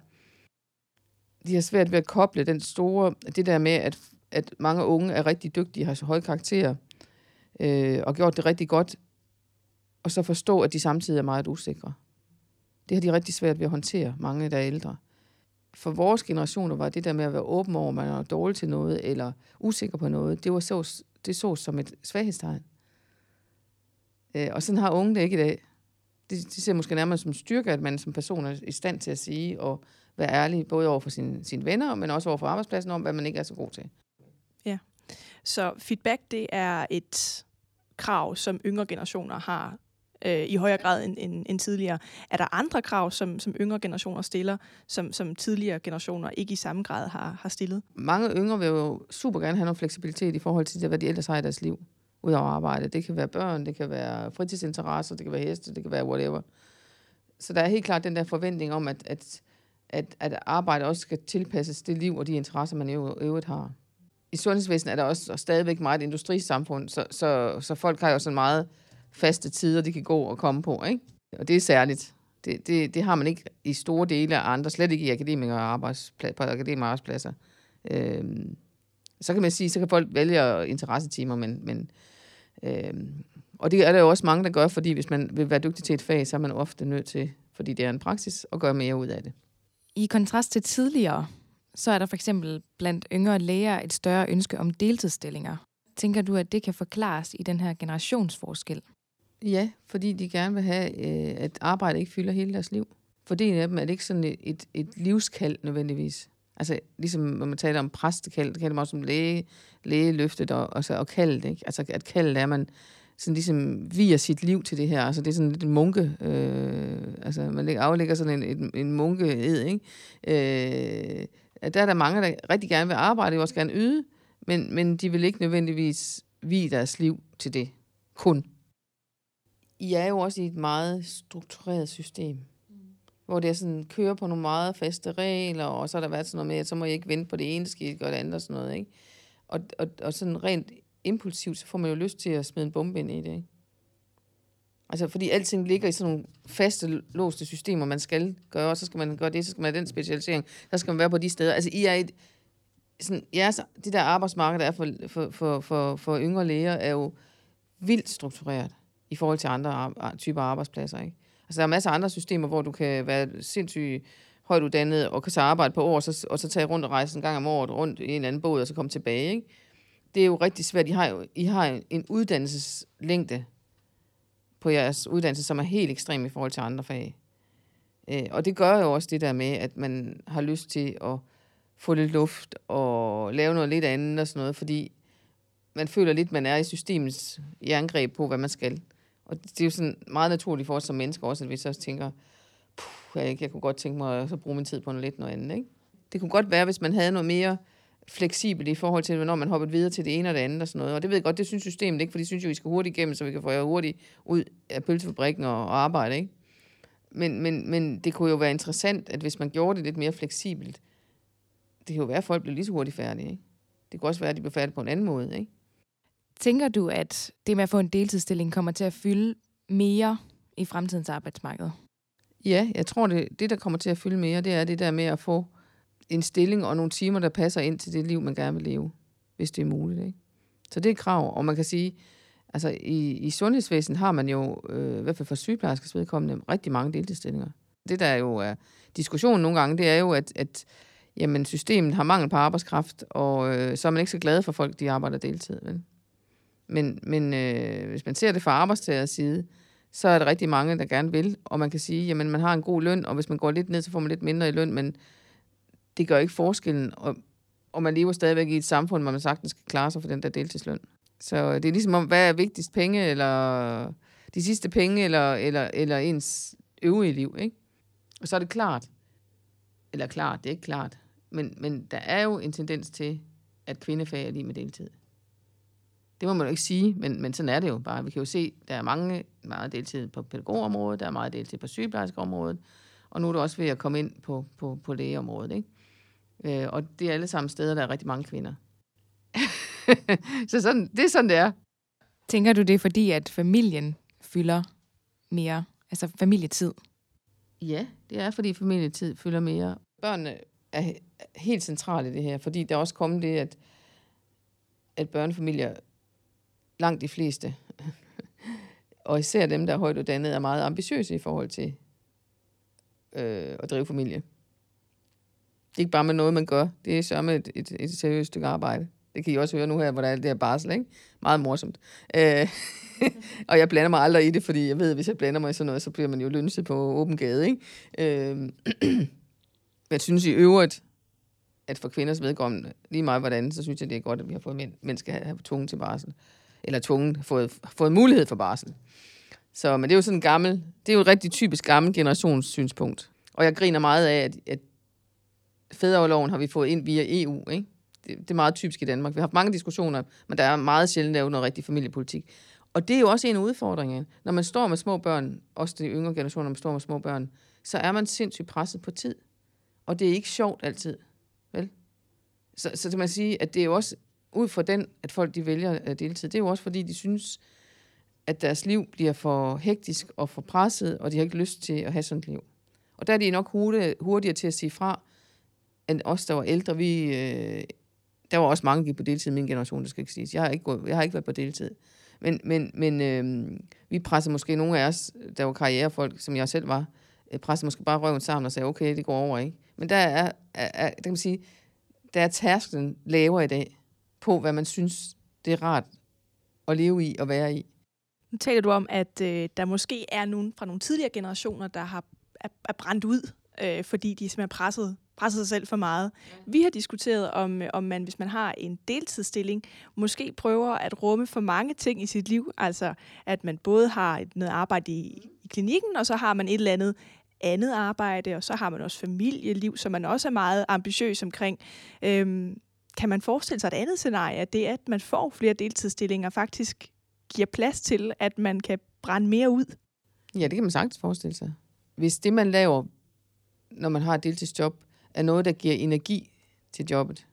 [1.47, 3.99] de har svært ved at koble den store, det der med, at,
[4.31, 6.75] at mange unge er rigtig dygtige, har så høje karakterer,
[7.61, 8.97] øh, og gjort det rigtig godt,
[10.03, 11.93] og så forstå, at de samtidig er meget usikre.
[12.89, 14.97] Det har de rigtig svært ved at håndtere, mange der er ældre.
[15.75, 18.57] For vores generationer var det der med at være åben over, at man er dårlig
[18.57, 22.65] til noget, eller usikker på noget, det var så, det så som et svaghedstegn.
[24.35, 25.63] Øh, og sådan har unge det ikke i dag
[26.31, 29.11] det, det ser måske nærmere som styrke, at man som person er i stand til
[29.11, 29.85] at sige og
[30.17, 33.13] være ærlig, både over for sine, sine venner, men også over for arbejdspladsen, om hvad
[33.13, 33.85] man ikke er så god til.
[34.65, 34.79] Ja,
[35.45, 37.45] så feedback, det er et
[37.97, 39.79] krav, som yngre generationer har
[40.25, 41.99] øh, i højere grad end, end, end tidligere.
[42.31, 44.57] Er der andre krav, som, som yngre generationer stiller,
[44.87, 47.83] som, som tidligere generationer ikke i samme grad har, har stillet?
[47.95, 51.27] Mange yngre vil jo super gerne have noget fleksibilitet i forhold til, hvad de ellers
[51.27, 51.79] har i deres liv
[52.25, 52.89] ud over arbejde.
[52.89, 56.05] Det kan være børn, det kan være fritidsinteresser, det kan være heste, det kan være
[56.05, 56.41] whatever.
[57.39, 59.43] Så der er helt klart den der forventning om, at, at,
[59.89, 63.73] at, at arbejde også skal tilpasses det liv og de interesser, man i øvrigt har.
[64.33, 68.35] I sundhedsvæsenet er der også stadigvæk meget industrisamfund, så, så, så folk har jo sådan
[68.35, 68.69] meget
[69.13, 70.83] faste tider, de kan gå og komme på.
[70.85, 71.01] Ikke?
[71.39, 72.15] Og det er særligt.
[72.45, 75.61] Det, det, det har man ikke i store dele af andre, slet ikke i akademikere
[75.61, 77.33] arbejdspladser, på akademikere arbejdspladser.
[77.91, 78.57] Øhm,
[79.21, 81.91] så kan man sige, så kan folk vælge interessetimer, men, men,
[82.63, 83.25] Øhm,
[83.59, 85.85] og det er der jo også mange, der gør, fordi hvis man vil være dygtig
[85.85, 88.61] til et fag, så er man ofte nødt til, fordi det er en praksis, at
[88.61, 89.33] gøre mere ud af det.
[89.97, 91.27] I kontrast til tidligere,
[91.75, 95.57] så er der for eksempel blandt yngre læger et større ønske om deltidsstillinger.
[95.97, 98.83] tænker du, at det kan forklares i den her generationsforskel?
[99.45, 102.97] Ja, fordi de gerne vil have, øh, at arbejde ikke fylder hele deres liv.
[103.27, 106.29] For det af dem er det ikke sådan et, et, et livskald nødvendigvis.
[106.57, 109.47] Altså, ligesom når man taler om præstekald, det kalder man også som læge,
[109.85, 111.63] lægeløftet og, og, så, og kaldet, ikke?
[111.67, 112.69] Altså, at kaldet er, at man
[113.19, 115.03] sådan ligesom viger sit liv til det her.
[115.03, 118.93] Altså, det er sådan lidt en munke, øh, altså, man aflægger sådan en, en, en
[118.93, 119.81] munkeed, ikke?
[120.29, 121.27] Øh,
[121.75, 124.05] der er der mange, der rigtig gerne vil arbejde, og også gerne yde,
[124.47, 127.71] men, men de vil ikke nødvendigvis vige deres liv til det.
[128.15, 128.45] Kun.
[129.79, 132.39] I er jo også i et meget struktureret system
[133.27, 136.27] hvor det er sådan, kører på nogle meget faste regler, og så har der været
[136.27, 138.17] sådan noget med, at så må jeg ikke vente på det ene, skal og det
[138.17, 138.91] andet og sådan noget, ikke?
[139.49, 140.71] Og, og, og sådan rent
[141.05, 143.45] impulsivt, så får man jo lyst til at smide en bombe ind i det, ikke?
[144.89, 148.87] Altså, fordi alting ligger i sådan nogle faste, låste systemer, man skal gøre, og så
[148.87, 151.19] skal man gøre det, så skal man have den specialisering, så skal man være på
[151.19, 151.53] de steder.
[151.53, 152.13] Altså, I er et,
[153.01, 156.91] sådan, jeres, det der arbejdsmarked, der er for, for, for, for, for yngre læger, er
[156.91, 157.13] jo
[157.79, 158.71] vildt struktureret
[159.11, 161.17] i forhold til andre typer arbejdspladser, ikke?
[161.55, 164.05] Altså, der er masser af andre systemer, hvor du kan være sindssygt
[164.45, 166.91] højt uddannet og kan så arbejde på år, og så, og så tage rundt og
[166.91, 169.31] rejse en gang om året rundt i en eller anden båd, og så komme tilbage.
[169.31, 169.47] Ikke?
[170.15, 170.89] Det er jo rigtig svært.
[170.89, 173.45] I har jo I har en uddannelseslængde
[174.61, 177.17] på jeres uddannelse, som er helt ekstrem i forhold til andre fag.
[178.11, 181.19] Øh, og det gør jo også det der med, at man har lyst til at
[181.77, 184.93] få lidt luft og lave noget lidt andet og sådan noget, fordi
[185.75, 188.81] man føler lidt, man er i systemets jerngreb på, hvad man skal.
[189.25, 191.69] Og det er jo sådan meget naturligt for os som mennesker også, at vi så
[191.69, 192.11] også tænker,
[192.77, 195.19] puh, jeg, jeg kunne godt tænke mig at så bruge min tid på noget lidt
[195.19, 195.57] noget andet.
[195.57, 195.69] Ikke?
[196.13, 197.57] Det kunne godt være, hvis man havde noget mere
[198.09, 200.69] fleksibelt i forhold til, hvornår man hopper videre til det ene og det andet og
[200.69, 200.95] sådan noget.
[200.95, 202.69] Og det ved jeg godt, det synes systemet ikke, for de synes jo, vi skal
[202.69, 206.17] hurtigt igennem, så vi kan få jer hurtigt ud af pølsefabrikken og, og arbejde.
[206.17, 206.29] Ikke?
[207.11, 210.13] Men, men, men det kunne jo være interessant, at hvis man gjorde det lidt mere
[210.13, 210.81] fleksibelt,
[211.79, 213.31] det kan jo være, at folk blev lige så hurtigt færdige.
[213.31, 213.43] Ikke?
[213.93, 215.39] Det kunne også være, at de blev færdige på en anden måde.
[215.39, 215.51] Ikke?
[216.41, 219.35] Tænker du, at det med at få en deltidsstilling kommer til at fylde
[219.69, 220.19] mere
[220.57, 221.71] i fremtidens arbejdsmarked?
[222.45, 224.91] Ja, jeg tror, det, det der kommer til at fylde mere, det er det der
[224.91, 225.47] med at få
[226.09, 228.91] en stilling og nogle timer, der passer ind til det liv, man gerne vil leve,
[229.37, 230.07] hvis det er muligt.
[230.07, 230.19] Ikke?
[230.71, 231.97] Så det er et krav, og man kan sige,
[232.55, 236.73] altså i, i sundhedsvæsenet har man jo, øh, i hvert fald for sygeplejerskers vedkommende, rigtig
[236.73, 237.49] mange deltidsstillinger.
[237.89, 238.55] Det der jo er
[238.97, 240.65] diskussionen nogle gange, det er jo, at, at
[241.17, 244.53] jamen, systemet har mangel på arbejdskraft, og øh, så er man ikke så glad for
[244.53, 245.59] folk, de arbejder deltid.
[245.63, 245.83] Vel?
[246.67, 249.45] Men, men øh, hvis man ser det fra arbejdstagers side,
[249.93, 252.55] så er der rigtig mange, der gerne vil, og man kan sige, jamen man har
[252.55, 254.53] en god løn, og hvis man går lidt ned, så får man lidt mindre i
[254.53, 254.97] løn, men
[255.97, 257.17] det gør ikke forskellen, og,
[257.73, 260.23] og man lever stadigvæk i et samfund, hvor man sagtens skal klare sig for den
[260.23, 260.79] der deltidsløn.
[261.21, 263.93] Så øh, det er ligesom om, hvad er vigtigst, penge, eller
[264.35, 267.57] de sidste penge, eller, eller, eller ens øvrige liv, ikke?
[268.21, 268.89] Og så er det klart,
[269.93, 270.99] eller klart, det er ikke klart,
[271.31, 273.21] men, men der er jo en tendens til,
[273.67, 274.89] at kvindefag er lige med deltid.
[276.21, 278.05] Det må man jo ikke sige, men, men sådan er det jo bare.
[278.05, 281.59] Vi kan jo se, der er mange, meget deltid på pædagogområdet, der er meget deltid
[281.59, 282.59] på sygeplejerskeområdet,
[283.11, 285.53] og nu er du også ved at komme ind på, på, på lægeområdet.
[285.53, 286.63] Ikke?
[286.63, 288.55] Øh, og det er alle sammen steder, der er rigtig mange kvinder.
[290.51, 291.53] så sådan, det er sådan, det er.
[292.29, 294.63] Tænker du det, fordi at familien fylder
[295.31, 296.73] mere, altså familietid?
[297.63, 299.77] Ja, det er, fordi familietid fylder mere.
[300.03, 300.39] Børnene
[300.73, 300.93] er
[301.37, 303.59] helt centrale i det her, fordi der er også kommet det, at,
[304.97, 305.75] at børnefamilier
[306.81, 307.55] langt de fleste,
[309.05, 311.75] og især dem, der er højt uddannet, er meget ambitiøse i forhold til
[313.13, 314.17] øh, at drive familie.
[314.17, 316.69] Det er ikke bare med noget, man gør.
[316.85, 318.89] Det er så med et, et, et seriøst stykke arbejde.
[319.15, 320.85] Det kan I også høre nu her, hvor der er det her barsel, ikke?
[321.23, 321.79] Meget morsomt.
[322.17, 322.49] Øh,
[323.49, 325.51] og jeg blander mig aldrig i det, fordi jeg ved, at hvis jeg blander mig
[325.51, 328.31] i sådan noget, så bliver man jo lønset på åben gade, ikke?
[328.31, 328.53] Øh,
[329.91, 330.83] jeg synes i øvrigt,
[331.67, 334.33] at for kvinders vedkommende, lige meget hvordan, så synes jeg, det er godt, at vi
[334.33, 336.15] har fået mænd, mænd skal have, have tvunget til barsel
[336.65, 338.75] eller tvunget, fået, fået mulighed for barsel.
[339.53, 340.53] Så, men det er jo sådan en gammel,
[340.87, 343.11] det er jo et rigtig typisk gammel generationssynspunkt.
[343.35, 344.59] Og jeg griner meget af, at, at
[345.73, 347.67] fædreoverloven har vi fået ind via EU, ikke?
[348.07, 349.15] Det, det er meget typisk i Danmark.
[349.15, 352.31] Vi har haft mange diskussioner, men der er meget sjældent lavet noget rigtig familiepolitik.
[352.75, 354.07] Og det er jo også en af udfordringerne.
[354.25, 356.99] Når man står med små børn, også de yngre generationer, når man står med små
[356.99, 357.31] børn,
[357.65, 359.15] så er man sindssygt presset på tid.
[359.87, 360.99] Og det er ikke sjovt altid.
[361.53, 361.71] Vel?
[362.57, 363.97] Så, så kan man sige, at det er jo også
[364.37, 366.95] ud fra den, at folk de vælger at deltid, det er jo også fordi, de
[366.95, 367.41] synes,
[368.27, 371.73] at deres liv bliver for hektisk og for presset, og de har ikke lyst til
[371.73, 372.45] at have sådan et liv.
[372.99, 373.51] Og der er de nok
[374.01, 375.01] hurtigere til at sige fra,
[375.89, 376.77] end os, der var ældre.
[376.77, 377.63] Vi, øh,
[378.31, 380.35] der var også mange, der gik på deltid i min generation, det skal ikke siges.
[380.35, 381.71] Jeg har ikke, gået, jeg har ikke været på deltid.
[382.21, 383.51] Men, men, men øh,
[383.91, 386.87] vi presser måske nogle af os, der var karrierefolk, som jeg selv var,
[387.33, 389.57] øh, presser måske bare røven sammen og sagde, okay, det går over, ikke?
[389.77, 391.39] Men der er, er, er der kan man sige,
[392.15, 393.79] der er tærsklen lavere i dag
[394.25, 395.85] på, hvad man synes det er rart
[396.69, 397.67] at leve i og være i.
[398.31, 401.85] Nu taler du om, at øh, der måske er nogen fra nogle tidligere generationer, der
[401.85, 402.05] har
[402.41, 403.31] er, er brændt ud,
[403.63, 406.13] øh, fordi de simpelthen presset, presset sig selv for meget.
[406.47, 409.63] Vi har diskuteret, om, øh, om man, hvis man har en deltidsstilling,
[409.95, 412.51] måske prøver at rumme for mange ting i sit liv.
[412.59, 412.95] Altså,
[413.27, 416.55] at man både har et, noget arbejde i, i klinikken, og så har man et
[416.55, 416.95] eller andet
[417.41, 421.59] andet arbejde, og så har man også familieliv, som man også er meget ambitiøs omkring.
[422.03, 422.61] Øhm,
[422.97, 426.91] kan man forestille sig et andet scenarie, at det, at man får flere deltidsstillinger, faktisk
[427.35, 429.65] giver plads til, at man kan brænde mere ud?
[430.35, 431.53] Ja, det kan man sagtens forestille sig.
[431.95, 432.85] Hvis det, man laver,
[433.71, 434.77] når man har et deltidsjob,
[435.15, 436.31] er noget, der giver energi
[436.73, 437.27] til jobbet,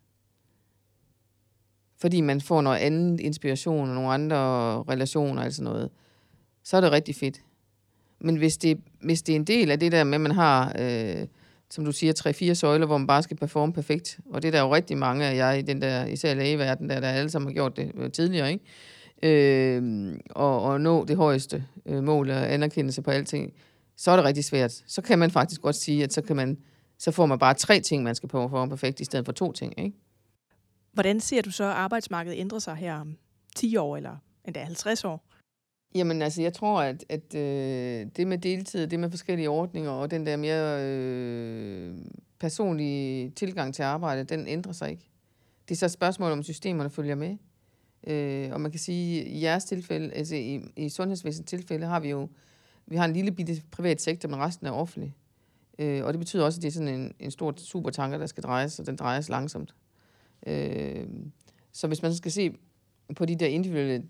[1.98, 4.38] fordi man får noget andet inspiration og nogle andre
[4.84, 5.90] relationer og sådan noget,
[6.64, 7.42] så er det rigtig fedt.
[8.20, 10.76] Men hvis det, hvis det er en del af det der med, at man har,
[10.80, 11.28] øh,
[11.72, 14.62] som du siger, tre-fire søjler, hvor man bare skal performe perfekt, og det er der
[14.62, 17.54] jo rigtig mange af jer i den der, især lægeverden, der, der alle sammen har
[17.54, 18.66] gjort det øh, tidligere, ikke?
[19.24, 23.54] Øh, og, og nå det højeste øh, mål og anerkendelse på alting,
[23.98, 24.72] så er det rigtig svært.
[24.88, 26.58] Så kan man faktisk godt sige, at så, kan man,
[27.00, 29.74] så får man bare tre ting, man skal performe perfekt, i stedet for to ting,
[29.78, 29.98] ikke?
[30.94, 33.18] Hvordan ser du så, at arbejdsmarkedet ændrer sig her om
[33.56, 35.31] 10 år eller endda 50 år?
[35.96, 40.12] Jamen altså, jeg tror, at, at øh, det med deltid, det med forskellige ordninger og
[40.12, 41.98] den der mere øh,
[42.40, 45.10] personlige tilgang til arbejde, den ændrer sig ikke.
[45.70, 47.38] Det er så et spørgsmål, om systemerne følger med.
[48.08, 52.00] Øh, og man kan sige, at i jeres tilfælde, altså i, i sundhedsvæsenets tilfælde, har
[52.00, 52.30] vi jo
[52.86, 55.16] vi har en lille bitte privat sektor, men resten er offentlig.
[55.80, 58.44] Øh, og det betyder også, at det er sådan en, en stor supertanker, der skal
[58.44, 59.76] drejes, og den drejes langsomt.
[60.48, 61.08] Øh,
[61.72, 62.56] så hvis man skal se
[63.16, 64.04] på de der individuelle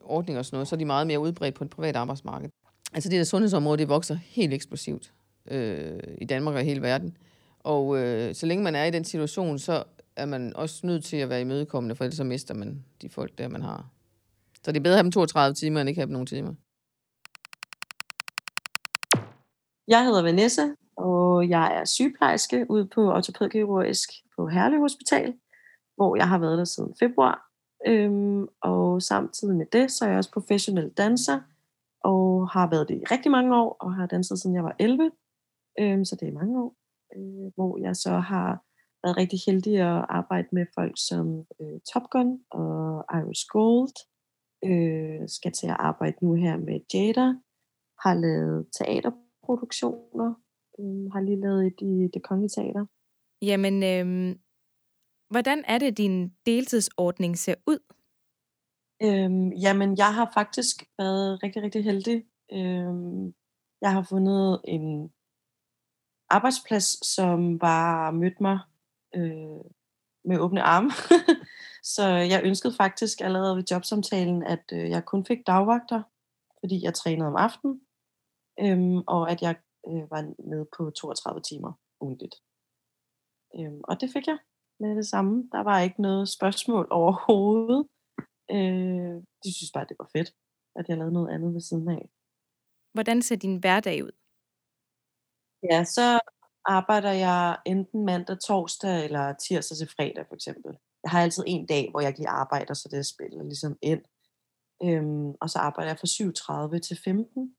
[0.00, 2.50] ordninger og sådan noget, så er de meget mere udbredt på et privat arbejdsmarked.
[2.92, 5.12] Altså det der sundhedsområde, det vokser helt eksplosivt
[5.50, 7.16] øh, i Danmark og i hele verden.
[7.58, 9.84] Og øh, så længe man er i den situation, så
[10.16, 13.38] er man også nødt til at være imødekommende, for ellers så mister man de folk,
[13.38, 13.86] der man har.
[14.64, 16.54] Så det er bedre at have dem 32 timer, end ikke have dem nogen timer.
[19.88, 20.62] Jeg hedder Vanessa,
[20.96, 25.34] og jeg er sygeplejerske ude på ortopædkirurgisk på Herlev Hospital,
[25.96, 27.51] hvor jeg har været der siden februar.
[27.86, 31.40] Øhm, og samtidig med det, så er jeg også professionel danser,
[32.00, 35.10] og har været det i rigtig mange år, og har danset siden jeg var 11.
[35.80, 36.76] Øhm, så det er mange år,
[37.16, 38.62] øh, hvor jeg så har
[39.02, 43.96] været rigtig heldig at arbejde med folk som øh, Top Gun og Iris Gold.
[44.64, 47.28] Øh, skal til at arbejde nu her med Jada.
[48.04, 50.34] Har lavet teaterproduktioner.
[50.78, 52.86] Øh, har lige lavet et i Det Kongelige Teater.
[53.42, 54.36] Jamen, øh,
[55.32, 57.78] hvordan er det, din deltidsordning ser ud?
[59.02, 62.24] Øhm, jamen, jeg har faktisk været rigtig, rigtig heldig.
[62.52, 63.34] Øhm,
[63.80, 65.12] jeg har fundet en
[66.28, 68.58] arbejdsplads, som bare mødte mig
[69.14, 69.64] øh,
[70.24, 70.90] med åbne arme.
[71.94, 76.02] så jeg ønskede faktisk allerede ved jobsamtalen, at øh, jeg kun fik dagvagter,
[76.60, 77.80] fordi jeg trænede om aftenen,
[78.60, 79.56] øhm, og at jeg
[79.88, 82.34] øh, var nede på 32 timer ugentligt.
[83.58, 84.38] Øhm, og det fik jeg
[84.82, 85.34] med det samme.
[85.52, 87.82] Der var ikke noget spørgsmål overhovedet.
[88.56, 89.14] Øh,
[89.44, 90.30] de synes bare, det var fedt,
[90.78, 92.04] at jeg lavede noget andet ved siden af.
[92.92, 94.14] Hvordan ser din hverdag ud?
[95.70, 96.20] Ja, så
[96.64, 100.72] arbejder jeg enten mandag, torsdag eller tirsdag til fredag for eksempel.
[101.02, 104.02] Jeg har altid en dag, hvor jeg ikke lige arbejder, så det spiller ligesom ind.
[104.84, 107.56] Øhm, og så arbejder jeg fra 7.30 til 15,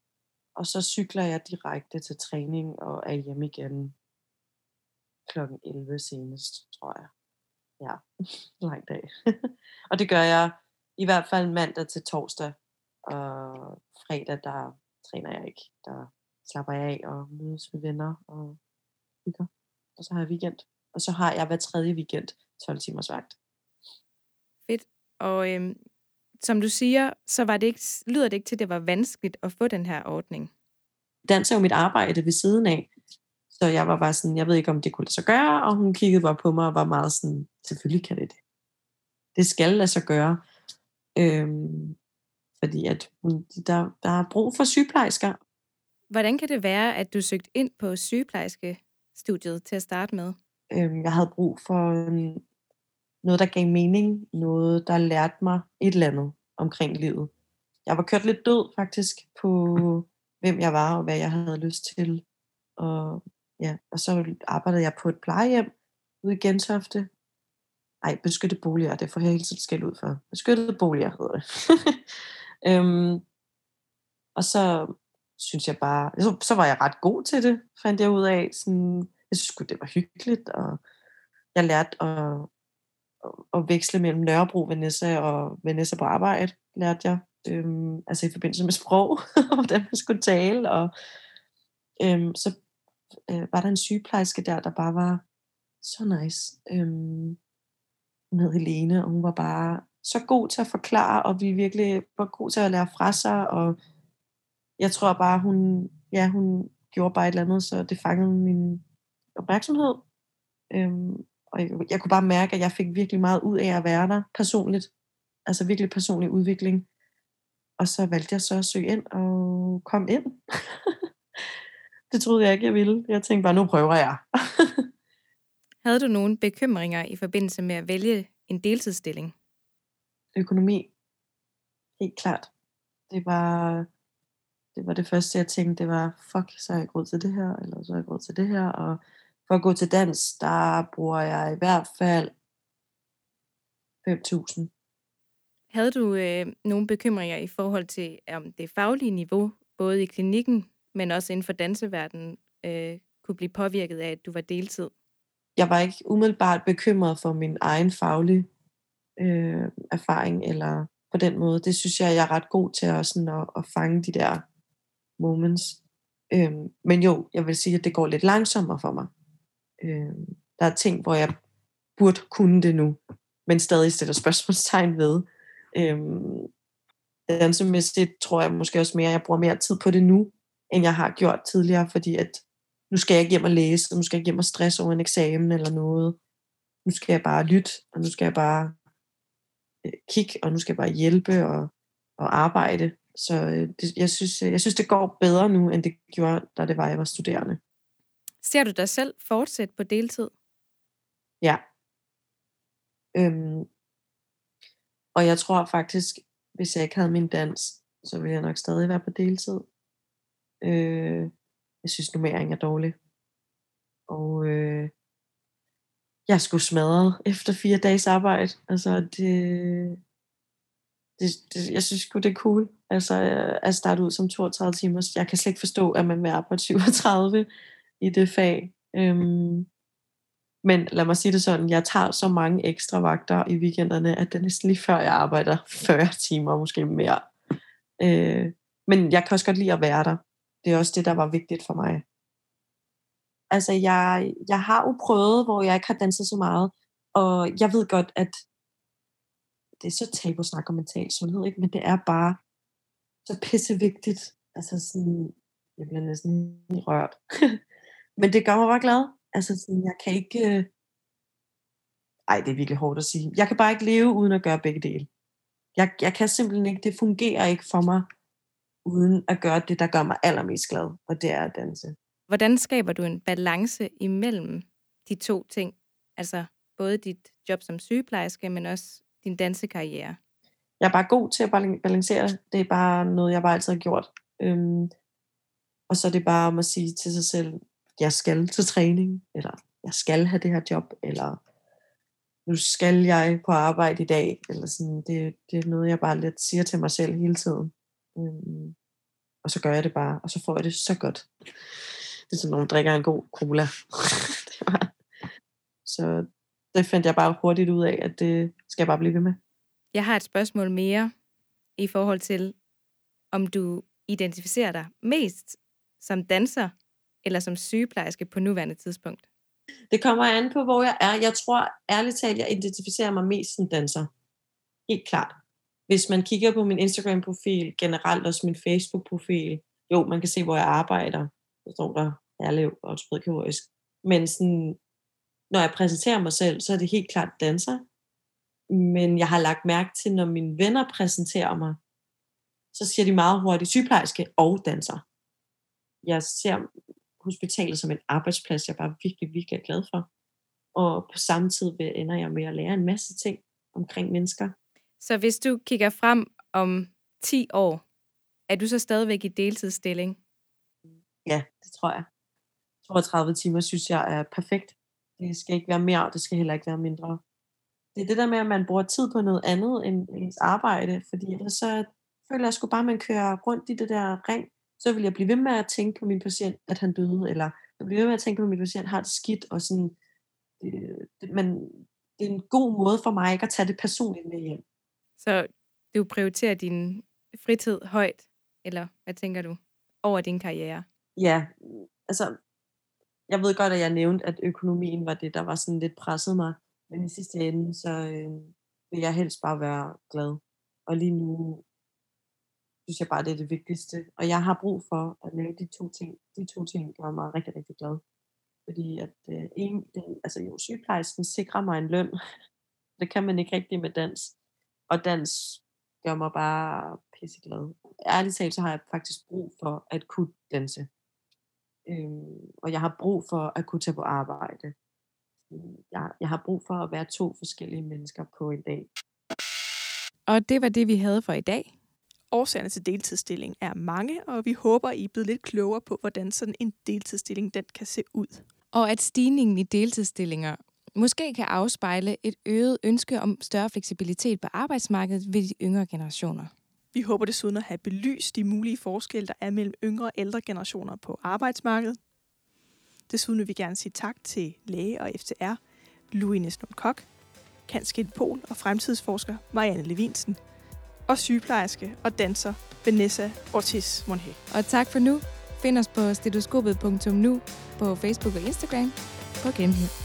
[0.56, 3.94] og så cykler jeg direkte til træning og er hjemme igen
[5.28, 7.08] klokken 11 senest, tror jeg.
[7.84, 7.94] Ja,
[8.68, 9.04] lang dag.
[9.90, 10.50] og det gør jeg
[10.98, 12.52] i hvert fald mandag til torsdag,
[13.02, 14.58] og fredag, der
[15.08, 15.64] træner jeg ikke.
[15.84, 16.06] Der
[16.50, 18.56] slapper jeg af og mødes med venner og
[19.26, 19.46] hygger.
[19.98, 20.58] Og så har jeg weekend.
[20.94, 22.28] Og så har jeg hver tredje weekend
[22.66, 23.34] 12 timers vagt.
[24.66, 24.84] Fedt.
[25.20, 25.74] Og øhm,
[26.42, 29.36] som du siger, så var det ikke, lyder det ikke til, at det var vanskeligt
[29.42, 30.52] at få den her ordning.
[31.28, 32.90] Dans er jo mit arbejde ved siden af.
[33.54, 35.76] Så jeg var bare sådan, jeg ved ikke, om det kunne lade sig gøre, og
[35.76, 38.38] hun kiggede bare på mig og var meget sådan, selvfølgelig kan det det.
[39.36, 40.40] Det skal lade sig gøre.
[41.18, 41.96] Øhm,
[42.58, 45.34] fordi at hun, der, der er brug for sygeplejersker.
[46.10, 50.32] Hvordan kan det være, at du søgte ind på sygeplejerskestudiet til at starte med?
[50.72, 52.42] Øhm, jeg havde brug for øhm,
[53.22, 54.28] noget, der gav mening.
[54.32, 57.28] Noget, der lærte mig et eller andet omkring livet.
[57.86, 59.78] Jeg var kørt lidt død faktisk på,
[60.40, 62.24] hvem jeg var og hvad jeg havde lyst til.
[62.76, 63.22] Og,
[63.60, 65.70] ja, og så arbejdede jeg på et plejehjem
[66.22, 67.08] ude i Gentofte,
[68.04, 70.18] ej, beskyttede boliger, det får jeg hele tiden skæld ud for.
[70.30, 71.44] Beskyttede boliger hedder det.
[72.68, 73.20] øhm,
[74.36, 74.94] og så
[75.38, 78.50] synes jeg bare, så, så var jeg ret god til det, fandt jeg ud af.
[78.52, 80.78] Sådan, jeg synes det var hyggeligt, og
[81.54, 82.48] jeg lærte at,
[83.54, 87.18] at veksle mellem Nørrebro, Vanessa og Vanessa på arbejde, lærte jeg.
[87.48, 89.20] Øhm, altså i forbindelse med sprog,
[89.54, 90.70] hvordan man skulle tale.
[90.70, 90.88] Og
[92.02, 92.54] øhm, så
[93.30, 95.24] øh, var der en sygeplejerske der, der bare var
[95.82, 96.56] så nice.
[96.70, 97.38] Øhm,
[98.30, 102.02] hun hed Helene, og hun var bare så god til at forklare, og vi virkelig
[102.18, 103.78] var god til at lære fra sig, og
[104.78, 108.84] jeg tror bare, hun, ja, hun gjorde bare et eller andet, så det fangede min
[109.36, 109.94] opmærksomhed.
[110.72, 111.14] Øhm,
[111.52, 114.08] og jeg, jeg kunne bare mærke, at jeg fik virkelig meget ud af at være
[114.08, 114.86] der personligt.
[115.46, 116.86] Altså virkelig personlig udvikling.
[117.78, 120.24] Og så valgte jeg så at søge ind og kom ind.
[122.14, 123.04] det troede jeg ikke, jeg ville.
[123.08, 124.16] Jeg tænkte bare, nu prøver jeg.
[125.84, 129.34] Havde du nogle bekymringer i forbindelse med at vælge en deltidsstilling?
[130.36, 130.90] Økonomi.
[132.00, 132.46] Helt klart.
[133.10, 133.76] Det var,
[134.76, 137.32] det var det første, jeg tænkte, det var, fuck, så har jeg råd til det
[137.32, 138.96] her, eller så har jeg råd til det her, og
[139.46, 142.30] for at gå til dans, der bruger jeg i hvert fald
[144.08, 144.66] 5.000.
[145.70, 150.70] Havde du øh, nogle bekymringer i forhold til om det faglige niveau, både i klinikken,
[150.94, 154.90] men også inden for danseverdenen, øh, kunne blive påvirket af, at du var deltid?
[155.56, 158.44] Jeg var ikke umiddelbart bekymret for min egen faglige
[159.20, 161.60] øh, erfaring, eller på den måde.
[161.60, 164.40] Det synes jeg, jeg er ret god til at, sådan, at, at fange de der
[165.22, 165.62] moments.
[166.32, 169.06] Øhm, men jo, jeg vil sige, at det går lidt langsommere for mig.
[169.84, 171.34] Øhm, der er ting, hvor jeg
[171.96, 172.96] burde kunne det nu,
[173.46, 175.22] men stadig stiller spørgsmålstegn ved.
[175.76, 176.46] Øhm,
[177.28, 180.30] dansemæssigt tror jeg måske også mere, at jeg bruger mere tid på det nu,
[180.72, 182.30] end jeg har gjort tidligere, fordi at
[182.90, 184.82] nu skal jeg ikke hjem og læse, og nu skal jeg ikke hjem og stresse
[184.82, 186.18] over en eksamen eller noget.
[186.86, 188.74] Nu skal jeg bare lytte, og nu skal jeg bare
[189.86, 191.68] øh, kigge, og nu skal jeg bare hjælpe og,
[192.18, 192.96] og arbejde.
[193.16, 196.66] Så øh, det, jeg, synes, jeg synes, det går bedre nu, end det gjorde, da
[196.66, 197.58] det var, jeg var studerende.
[198.42, 200.30] Ser du dig selv fortsætte på deltid?
[201.42, 201.56] Ja.
[203.16, 203.62] Øhm,
[205.16, 206.14] og jeg tror faktisk,
[206.54, 207.60] hvis jeg ikke havde min dans,
[208.04, 209.60] så ville jeg nok stadig være på deltid.
[210.64, 211.30] Øh,
[211.82, 212.94] jeg synes, nummering er dårlig.
[214.08, 214.88] Og øh,
[216.28, 218.52] jeg skulle smadre efter fire dages arbejde.
[218.68, 219.24] Altså, det,
[221.18, 222.68] det, det, jeg synes sgu, det er cool.
[222.90, 223.14] Altså,
[223.62, 225.12] at starte ud som 32 timer.
[225.16, 227.46] Jeg kan slet ikke forstå, at man vil arbejde 37
[228.00, 228.74] i det fag.
[228.96, 229.66] Øhm,
[230.64, 234.32] men lad mig sige det sådan, jeg tager så mange ekstra vagter i weekenderne, at
[234.32, 237.20] det er næsten lige før, jeg arbejder 40 timer, måske mere.
[238.02, 238.52] Øh,
[238.86, 240.16] men jeg kan også godt lide at være der.
[240.64, 241.92] Det er også det, der var vigtigt for mig.
[243.50, 246.70] Altså, jeg, jeg har jo prøvet, hvor jeg ikke har danset så meget,
[247.14, 248.32] og jeg ved godt, at
[249.80, 251.60] det er så tabu at snakke om mental sundhed, ikke?
[251.60, 252.36] men det er bare
[253.28, 254.22] så pisse vigtigt.
[254.56, 255.34] Altså sådan,
[255.78, 256.32] jeg bliver næsten
[256.86, 257.14] rørt.
[258.20, 259.00] men det gør mig bare glad.
[259.36, 260.38] Altså sådan, jeg kan ikke...
[260.48, 260.64] Øh,
[262.28, 263.32] ej, det er virkelig hårdt at sige.
[263.36, 265.06] Jeg kan bare ikke leve uden at gøre begge dele.
[265.76, 268.02] Jeg, jeg kan simpelthen ikke, det fungerer ikke for mig,
[268.84, 271.94] uden at gøre det, der gør mig allermest glad, og det er at danse.
[272.26, 274.62] Hvordan skaber du en balance imellem
[275.08, 275.74] de to ting?
[276.16, 276.44] Altså
[276.76, 280.16] både dit job som sygeplejerske, men også din dansekarriere?
[280.80, 281.50] Jeg er bare god til at
[281.82, 282.60] balancere det.
[282.60, 284.10] Er bare noget, jeg bare altid har gjort.
[284.42, 284.90] Øhm,
[285.88, 287.60] og så er det bare om at sige til sig selv,
[288.00, 289.50] jeg skal til træning, eller
[289.84, 291.42] jeg skal have det her job, eller
[292.46, 296.20] nu skal jeg på arbejde i dag, eller sådan, det, det er noget, jeg bare
[296.20, 297.72] lidt siger til mig selv hele tiden.
[298.18, 298.74] Øhm,
[299.44, 301.28] og så gør jeg det bare, og så får jeg det så godt.
[302.26, 303.62] Det er som når man drikker en god cola.
[304.48, 304.92] det var,
[305.86, 306.26] så
[306.74, 309.34] det fandt jeg bare hurtigt ud af, at det skal jeg bare blive ved med.
[309.94, 311.12] Jeg har et spørgsmål mere
[311.78, 312.54] i forhold til,
[313.32, 315.56] om du identificerer dig mest
[316.00, 316.68] som danser
[317.24, 319.26] eller som sygeplejerske på nuværende tidspunkt?
[319.90, 321.12] Det kommer an på, hvor jeg er.
[321.12, 324.06] Jeg tror ærligt talt, jeg identificerer mig mest som danser.
[324.88, 325.34] Helt klart.
[325.86, 329.60] Hvis man kigger på min Instagram-profil, generelt også min Facebook-profil,
[329.92, 331.28] jo, man kan se, hvor jeg arbejder.
[331.62, 333.62] Så står der Erlev og Sprødkirurgisk.
[334.04, 334.78] Men sådan,
[335.50, 337.78] når jeg præsenterer mig selv, så er det helt klart danser.
[338.72, 341.74] Men jeg har lagt mærke til, når mine venner præsenterer mig,
[342.78, 344.98] så siger de meget hurtigt sygeplejerske og danser.
[346.06, 346.56] Jeg ser
[347.24, 350.00] hospitalet som en arbejdsplads, jeg bare virkelig, virkelig er glad for.
[350.82, 353.38] Og på samme tid ender jeg med at lære en masse ting
[353.74, 354.50] omkring mennesker.
[355.06, 356.86] Så hvis du kigger frem om
[357.22, 357.74] 10 år,
[358.48, 360.18] er du så stadigvæk i deltidsstilling?
[361.26, 362.04] Ja, det tror jeg.
[362.86, 364.76] 32 timer synes jeg er perfekt.
[365.18, 367.18] Det skal ikke være mere, og det skal heller ikke være mindre.
[367.94, 371.02] Det er det der med, at man bruger tid på noget andet end ens arbejde,
[371.10, 371.84] fordi ellers så
[372.28, 374.48] føler jeg sgu bare, at man kører rundt i det der ring,
[374.78, 377.50] så vil jeg blive ved med at tænke på min patient, at han døde, eller
[377.78, 379.90] jeg bliver ved med at tænke på, at min patient har det skidt, og sådan,
[380.64, 381.46] øh, det, det, man,
[382.18, 384.64] det er en god måde for mig ikke at tage det personligt med hjem.
[385.18, 385.46] Så
[385.94, 387.02] du prioriterer din
[387.44, 388.28] fritid højt,
[388.64, 389.56] eller hvad tænker du,
[390.02, 390.82] over din karriere?
[391.16, 391.46] Ja,
[392.08, 392.36] altså,
[393.28, 396.36] jeg ved godt, at jeg nævnte, at økonomien var det, der var sådan lidt presset
[396.36, 396.54] mig.
[396.90, 398.30] Men i sidste ende, så øh,
[398.90, 400.36] vil jeg helst bare være glad.
[400.86, 401.62] Og lige nu
[402.84, 403.96] synes jeg bare, det er det vigtigste.
[404.18, 406.18] Og jeg har brug for at lave de to ting.
[406.36, 407.96] De to ting gør mig rigtig, rigtig glad.
[408.66, 412.10] Fordi at øh, en, den, altså jo, sygeplejersken sikrer mig en løn.
[413.00, 414.36] det kan man ikke rigtig med dans.
[414.88, 415.62] Og dans
[416.04, 417.74] gør mig bare pisseglad.
[418.06, 420.88] Ærligt talt, så har jeg faktisk brug for at kunne danse.
[421.88, 424.74] Øhm, og jeg har brug for at kunne tage på arbejde.
[425.92, 428.86] Jeg, jeg har brug for at være to forskellige mennesker på en dag.
[430.26, 431.78] Og det var det, vi havde for i dag.
[432.30, 436.30] Årsagerne til deltidsstilling er mange, og vi håber, I er blevet lidt klogere på, hvordan
[436.30, 438.42] sådan en deltidsstilling den kan se ud.
[438.72, 440.56] Og at stigningen i deltidsstillinger
[440.96, 446.44] måske kan afspejle et øget ønske om større fleksibilitet på arbejdsmarkedet ved de yngre generationer.
[446.94, 450.40] Vi håber desuden at have belyst de mulige forskelle, der er mellem yngre og ældre
[450.40, 451.96] generationer på arbejdsmarkedet.
[453.10, 455.54] Desuden vil vi gerne sige tak til læge og FTR,
[456.12, 457.04] Louis Neslund Kok,
[457.68, 460.36] Kanskild Pol og fremtidsforsker Marianne Levinsen,
[461.08, 464.34] og sygeplejerske og danser Vanessa Ortiz Monhe.
[464.54, 465.20] Og tak for nu.
[465.62, 467.40] Find os på stetoskopet.nu
[467.78, 468.92] på Facebook og Instagram.
[469.42, 470.03] På genhør.